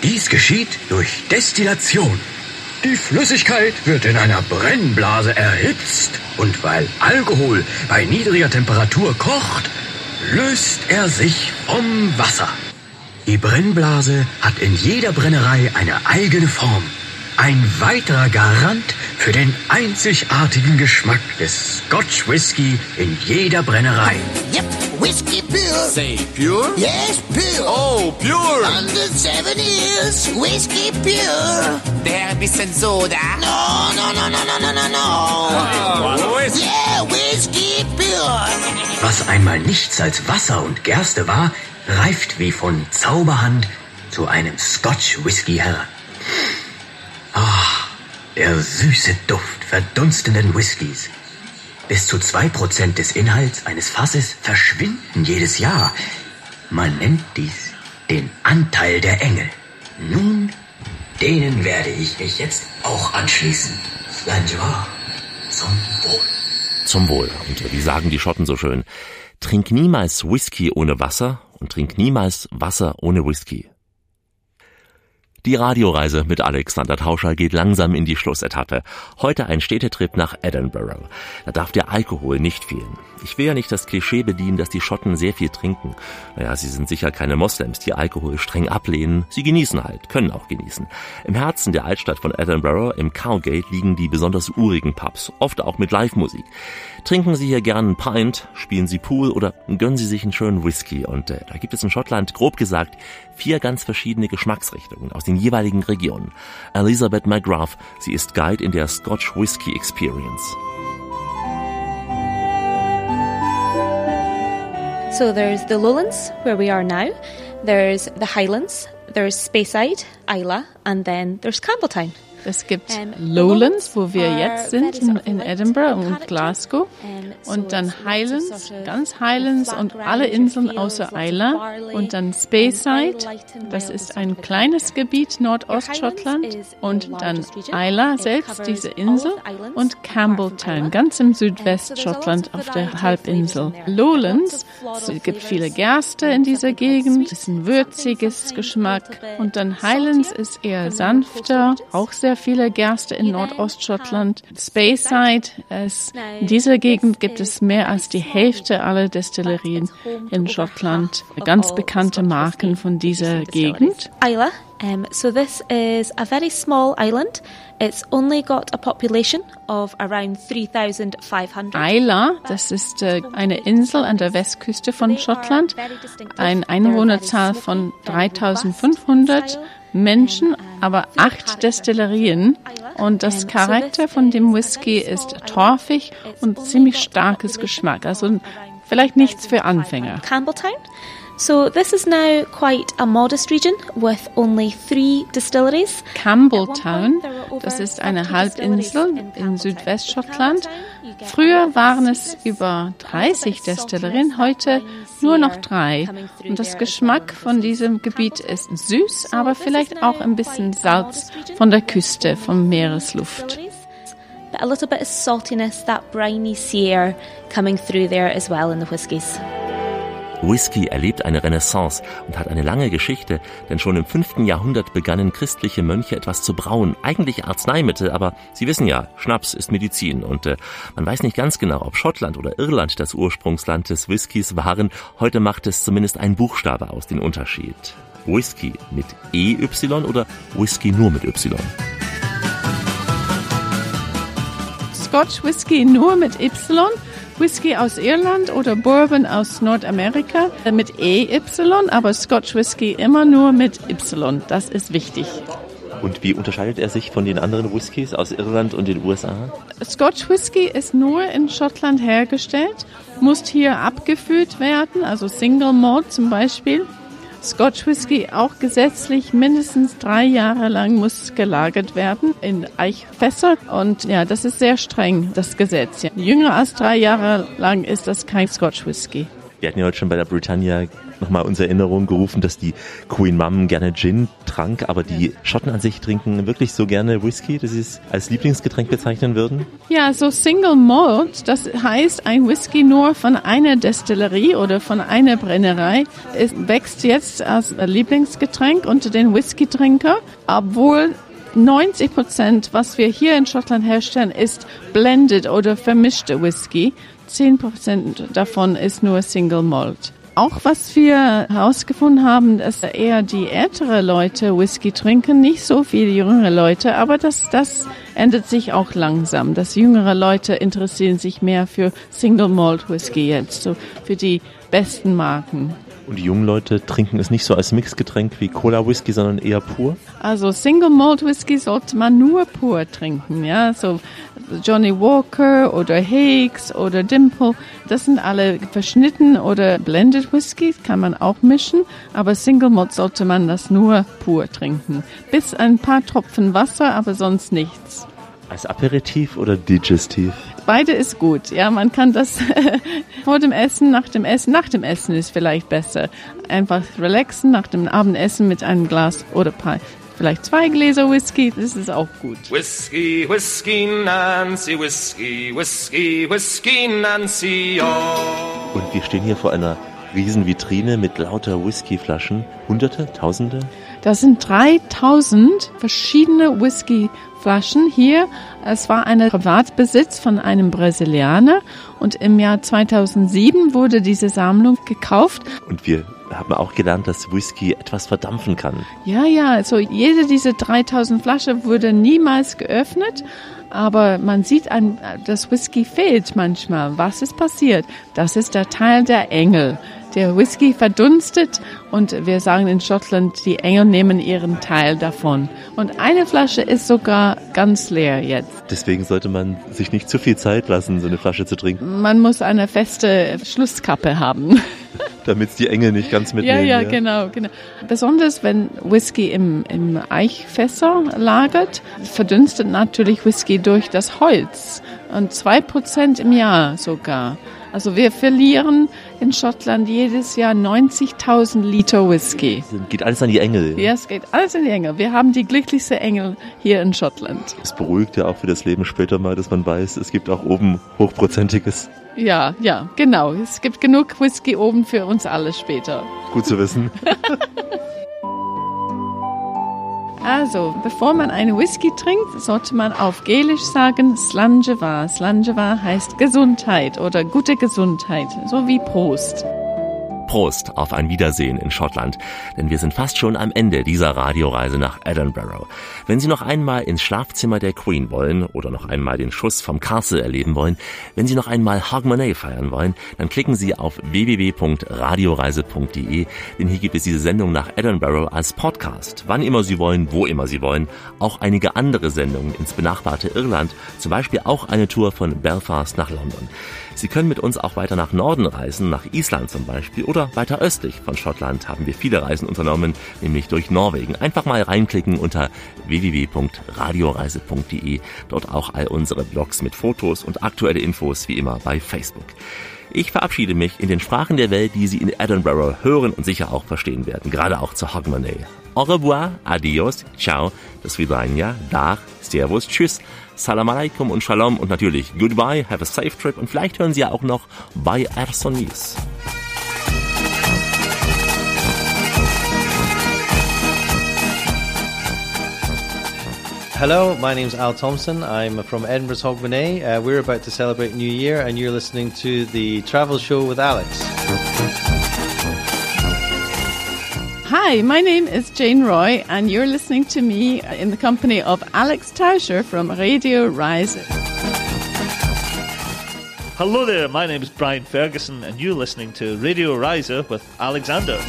[0.03, 2.19] Dies geschieht durch Destillation.
[2.85, 9.69] Die Flüssigkeit wird in einer Brennblase erhitzt und weil Alkohol bei niedriger Temperatur kocht,
[10.31, 12.47] löst er sich vom Wasser.
[13.29, 16.81] Die Brennblase hat in jeder Brennerei eine eigene Form.
[17.37, 24.15] Ein weiterer Garant für den einzigartigen Geschmack des Scotch Whisky in jeder Brennerei.
[24.51, 24.65] Yep,
[24.99, 25.89] whiskey pure.
[25.91, 26.73] Say pure?
[26.75, 27.67] Yes, pure.
[27.67, 28.67] Oh, pure.
[28.79, 31.79] Under seven years, whiskey pure.
[32.03, 33.15] Der bisschen Soda.
[33.39, 36.35] No, no, no, no, no, no, no, no.
[36.35, 36.65] Whisky.
[36.65, 38.47] Yeah, whiskey pure.
[39.03, 41.51] Was einmal nichts als Wasser und Gerste war,
[41.89, 43.67] reift wie von Zauberhand
[44.11, 45.87] zu einem Scotch Whisky heran.
[47.33, 47.87] Ah,
[48.35, 51.09] der süße Duft verdunstenden Whiskys.
[51.87, 55.93] Bis zu zwei Prozent des Inhalts eines Fasses verschwinden jedes Jahr.
[56.69, 57.71] Man nennt dies
[58.09, 59.49] den Anteil der Engel.
[59.99, 60.51] Nun,
[61.19, 63.73] denen werde ich mich jetzt auch anschließen.
[64.11, 64.87] Slanjoa,
[65.49, 65.69] zum
[66.03, 66.19] Wohl.
[66.85, 67.29] Zum Wohl.
[67.47, 68.83] Und wie sagen die Schotten so schön,
[69.39, 73.69] trink niemals Whisky ohne Wasser und trink niemals Wasser ohne Whisky.
[75.45, 78.83] Die Radioreise mit Alexander Tauscher geht langsam in die Schlussetappe.
[79.21, 81.07] Heute ein Städtetrip nach Edinburgh.
[81.45, 82.97] Da darf der Alkohol nicht fehlen.
[83.23, 85.95] Ich will ja nicht das Klischee bedienen, dass die Schotten sehr viel trinken.
[86.35, 89.25] Naja, sie sind sicher keine Moslems, die Alkohol streng ablehnen.
[89.29, 90.87] Sie genießen halt, können auch genießen.
[91.23, 95.77] Im Herzen der Altstadt von Edinburgh, im Cowgate, liegen die besonders urigen Pubs, oft auch
[95.77, 96.43] mit Live-Musik.
[97.03, 100.63] Trinken Sie hier gern einen Pint, spielen Sie Pool oder gönnen Sie sich einen schönen
[100.63, 101.05] Whisky.
[101.05, 102.97] Und äh, da gibt es in Schottland, grob gesagt,
[103.35, 106.31] vier ganz verschiedene Geschmacksrichtungen aus den jeweiligen Regionen.
[106.73, 110.41] Elizabeth McGrath, sie ist Guide in der Scotch Whisky Experience.
[115.11, 117.09] So there's the lowlands, where we are now.
[117.65, 118.87] There's the highlands.
[119.13, 122.11] There's Speyside, Isla, and then there's Campbelltown.
[122.45, 126.87] Es gibt Lowlands, wo wir jetzt sind, in, in Edinburgh und Glasgow.
[127.45, 131.75] Und dann Highlands, ganz Highlands und alle Inseln außer Isla.
[131.93, 133.17] Und dann Speyside,
[133.69, 136.57] das ist ein kleines Gebiet Nordostschottland.
[136.81, 139.33] Und dann Isla selbst, diese Insel.
[139.75, 143.73] Und Campbelltown, ganz im Südwestschottland auf der Halbinsel.
[143.85, 144.65] Lowlands,
[145.07, 149.19] es gibt viele Gerste in dieser Gegend, es ist ein würziges Geschmack.
[149.39, 154.43] Und dann Highlands ist eher sanfter, auch sehr viele Gerste in Nordostschottland.
[154.57, 159.89] Speyside, es, in dieser Gegend gibt es mehr als die Hälfte aller Destillerien
[160.31, 161.23] in Schottland.
[161.45, 164.09] Ganz bekannte Marken von dieser Gegend.
[164.25, 164.49] Isla.
[164.81, 167.41] Um, so this is a very small island.
[167.81, 171.75] It's only got a population of around 3,500.
[171.75, 175.75] Isla, das ist äh, eine Insel an der Westküste von Schottland,
[176.37, 179.57] eine Einwohnerzahl von 3.500
[179.93, 182.57] Menschen, aber acht Destillerien.
[182.97, 186.11] Und das Charakter von dem Whisky ist torfig
[186.41, 188.05] und ziemlich starkes Geschmack.
[188.05, 188.39] Also
[188.87, 190.19] vielleicht nichts für Anfänger.
[190.19, 190.71] Campbelltown.
[191.39, 196.03] So this is now quite a modest region with only three distilleries.
[196.13, 197.21] Campbelltown,
[197.61, 200.67] das ist eine Halbinsel in Südwestschottland.
[201.27, 204.81] Früher waren es über 30 Destillerien, heute
[205.21, 206.09] nur noch drei.
[206.45, 211.71] Und das Geschmack von diesem Gebiet ist süß, aber vielleicht auch ein bisschen Salz von
[211.71, 213.57] der Küste, vom Meeresluft.
[214.51, 217.15] But a little bit of saltiness, that briny sea air
[217.53, 219.39] coming through there as well in the whiskies.
[220.41, 224.39] Whisky erlebt eine Renaissance und hat eine lange Geschichte, denn schon im 5.
[224.39, 229.71] Jahrhundert begannen christliche Mönche etwas zu brauen, eigentlich Arzneimittel, aber Sie wissen ja, Schnaps ist
[229.71, 230.57] Medizin und äh,
[230.95, 234.89] man weiß nicht ganz genau, ob Schottland oder Irland das Ursprungsland des Whiskys waren.
[235.19, 237.95] Heute macht es zumindest ein Buchstabe aus den Unterschied.
[238.25, 239.57] Whisky mit EY
[240.07, 241.59] oder Whisky nur mit Y?
[244.93, 246.89] Scotch Whisky nur mit Y
[247.39, 251.41] Whisky aus Irland oder Bourbon aus Nordamerika mit EY,
[251.89, 254.41] aber Scotch Whisky immer nur mit Y.
[254.47, 255.25] Das ist wichtig.
[256.01, 259.51] Und wie unterscheidet er sich von den anderen Whiskys aus Irland und den USA?
[259.83, 262.85] Scotch Whisky ist nur in Schottland hergestellt,
[263.19, 266.85] muss hier abgefüllt werden, also Single Malt zum Beispiel.
[267.43, 274.25] Scotch Whisky auch gesetzlich mindestens drei Jahre lang muss gelagert werden in Eichfässer und ja,
[274.25, 276.05] das ist sehr streng, das Gesetz.
[276.15, 279.27] Jünger als drei Jahre lang ist das kein Scotch Whisky.
[279.59, 280.85] Wir hatten ja heute schon bei der Britannia
[281.19, 282.73] nochmal unsere Erinnerung gerufen, dass die
[283.09, 287.57] Queen Mum gerne Gin trank, aber die Schotten an sich trinken wirklich so gerne Whisky,
[287.57, 289.65] dass sie es als Lieblingsgetränk bezeichnen würden?
[289.89, 295.35] Ja, so Single Malt, das heißt ein Whisky nur von einer Destillerie oder von einer
[295.35, 296.05] Brennerei,
[296.37, 301.09] es wächst jetzt als Lieblingsgetränk unter den Whisky-Trinker, obwohl
[301.55, 306.93] 90 Prozent, was wir hier in Schottland herstellen, ist blended oder vermischte Whisky.
[307.29, 310.13] 10 Prozent davon ist nur Single Malt.
[310.35, 316.11] Auch was wir herausgefunden haben, dass eher die ältere Leute Whisky trinken, nicht so viele
[316.11, 319.53] jüngere Leute, aber das, das ändert sich auch langsam.
[319.53, 323.75] Dass jüngere Leute interessieren sich mehr für Single Malt Whisky jetzt, so
[324.05, 325.75] für die besten Marken.
[326.09, 329.61] Und die jungen Leute trinken es nicht so als Mixgetränk wie Cola Whisky, sondern eher
[329.61, 329.95] pur?
[330.19, 333.99] Also Single Malt Whisky sollte man nur pur trinken, ja, so
[334.63, 337.53] Johnny Walker oder Higgs oder Dimple,
[337.87, 341.81] das sind alle verschnitten oder blended Whisky, kann man auch mischen,
[342.13, 345.03] aber Single Malt sollte man das nur pur trinken.
[345.31, 348.07] Bis ein paar Tropfen Wasser, aber sonst nichts.
[348.49, 350.33] Als Aperitif oder Digestiv?
[350.65, 351.51] Beide ist gut.
[351.51, 352.39] Ja, man kann das
[353.23, 356.09] vor dem Essen, nach dem Essen, nach dem Essen ist vielleicht besser.
[356.47, 359.79] Einfach relaxen nach dem Abendessen mit einem Glas oder paar,
[360.19, 362.51] vielleicht zwei Gläser Whisky, das ist auch gut.
[362.51, 368.77] Whisky, Whisky, Nancy, Whisky, Whisky, Whisky, Nancy, oh.
[368.77, 369.77] Und wir stehen hier vor einer
[370.13, 372.43] riesen Vitrine mit lauter Whiskyflaschen.
[372.67, 373.61] Hunderte, Tausende?
[374.01, 378.27] Das sind 3000 verschiedene Whiskyflaschen hier.
[378.65, 381.61] Es war ein Privatbesitz von einem Brasilianer
[382.01, 385.43] und im Jahr 2007 wurde diese Sammlung gekauft.
[385.69, 388.85] Und wir haben auch gelernt, dass Whisky etwas verdampfen kann.
[389.05, 393.23] Ja, ja, also jede dieser 3000 Flaschen wurde niemals geöffnet.
[393.71, 396.97] Aber man sieht, ein, das Whisky fehlt manchmal.
[396.97, 397.85] Was ist passiert?
[398.15, 399.77] Das ist der Teil der Engel.
[400.15, 401.61] Der Whisky verdunstet
[401.91, 405.49] und wir sagen in Schottland, die Engel nehmen ihren Teil davon.
[405.75, 408.63] Und eine Flasche ist sogar ganz leer jetzt.
[408.71, 412.01] Deswegen sollte man sich nicht zu viel Zeit lassen, so eine Flasche zu trinken.
[412.01, 414.59] Man muss eine feste Schlusskappe haben.
[415.25, 416.65] Damit es die Engel nicht ganz Ja, mitnehmen.
[416.65, 417.49] ja, genau, genau.
[417.87, 424.81] Besonders wenn Whisky im, im Eichfässer lagert, verdünstet natürlich Whisky durch das Holz.
[425.13, 427.37] Und zwei Prozent im Jahr sogar.
[427.71, 428.89] Also wir verlieren
[429.21, 432.63] in Schottland jedes Jahr 90.000 Liter Whisky.
[432.89, 433.79] Geht alles an die Engel.
[433.79, 434.97] Ja, es geht alles in die Engel.
[434.97, 437.55] Wir haben die glücklichste Engel hier in Schottland.
[437.61, 440.43] Es beruhigt ja auch für das Leben später mal, dass man weiß, es gibt auch
[440.43, 441.89] oben hochprozentiges.
[442.15, 443.33] Ja, ja, genau.
[443.33, 446.03] Es gibt genug Whisky oben für uns alle später.
[446.33, 446.91] Gut zu wissen.
[450.23, 455.07] Also, bevor man einen Whisky trinkt, sollte man auf Gälisch sagen Slangeva.
[455.07, 459.45] Slangeva heißt Gesundheit oder gute Gesundheit, so wie Prost.
[460.29, 462.19] Prost auf ein Wiedersehen in Schottland,
[462.55, 465.65] denn wir sind fast schon am Ende dieser Radioreise nach Edinburgh.
[466.05, 469.79] Wenn Sie noch einmal ins Schlafzimmer der Queen wollen oder noch einmal den Schuss vom
[469.79, 470.77] Castle erleben wollen,
[471.15, 476.27] wenn Sie noch einmal Hogmanay feiern wollen, dann klicken Sie auf www.radioreise.de,
[476.59, 479.23] denn hier gibt es diese Sendung nach Edinburgh als Podcast.
[479.25, 480.87] Wann immer Sie wollen, wo immer Sie wollen.
[481.17, 486.11] Auch einige andere Sendungen ins benachbarte Irland, zum Beispiel auch eine Tour von Belfast nach
[486.11, 486.47] London.
[486.99, 490.59] Sie können mit uns auch weiter nach Norden reisen, nach Island zum Beispiel oder weiter
[490.59, 494.15] östlich von Schottland haben wir viele Reisen unternommen, nämlich durch Norwegen.
[494.15, 495.49] Einfach mal reinklicken unter
[495.87, 498.01] www.radioreise.de.
[498.27, 502.25] Dort auch all unsere Blogs mit Fotos und aktuelle Infos wie immer bei Facebook.
[502.91, 506.51] Ich verabschiede mich in den Sprachen der Welt, die Sie in Edinburgh hören und sicher
[506.51, 508.37] auch verstehen werden, gerade auch zu Hogmanay.
[508.75, 510.51] Au revoir, adios, ciao,
[510.83, 512.99] das Vidania, Dach, Servus, Tschüss,
[513.35, 517.01] Salam alaikum und Shalom und natürlich Goodbye, have a safe trip und vielleicht hören Sie
[517.01, 518.55] ja auch noch bei Erson
[526.79, 528.23] Hello, my name's Al Thompson.
[528.23, 529.83] I'm from Edinburgh's Hogmanay.
[529.83, 533.59] Uh, we're about to celebrate New Year, and you're listening to the Travel Show with
[533.59, 533.89] Alex.
[537.47, 541.61] Hi, my name is Jane Roy, and you're listening to me in the company of
[541.73, 543.97] Alex Tauscher from Radio Rise.
[546.55, 551.19] Hello there, my name is Brian Ferguson, and you're listening to Radio Riser with Alexander.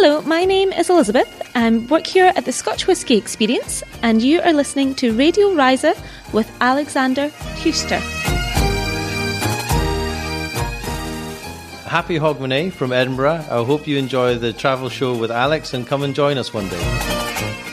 [0.00, 1.42] Hello, my name is Elizabeth.
[1.56, 5.92] I work here at the Scotch Whisky Experience, and you are listening to Radio Riser
[6.32, 7.98] with Alexander Huster.
[11.84, 13.44] Happy Hogmanay from Edinburgh.
[13.50, 16.68] I hope you enjoy the travel show with Alex and come and join us one
[16.68, 16.84] day.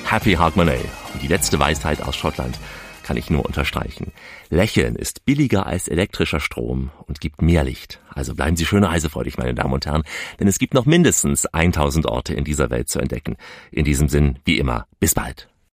[0.04, 0.84] Happy Hogmanay.
[1.22, 2.58] Die letzte Weisheit aus Schottland
[3.06, 4.12] kann ich nur unterstreichen.
[4.50, 8.02] Lächeln ist billiger als elektrischer Strom und gibt mehr Licht.
[8.10, 10.04] Also bleiben Sie schön reisefreudig, meine Damen und Herren,
[10.40, 13.38] denn es gibt noch mindestens 1000 Orte in dieser Welt zu entdecken.
[13.72, 15.48] In diesem Sinn, wie immer, bis bald.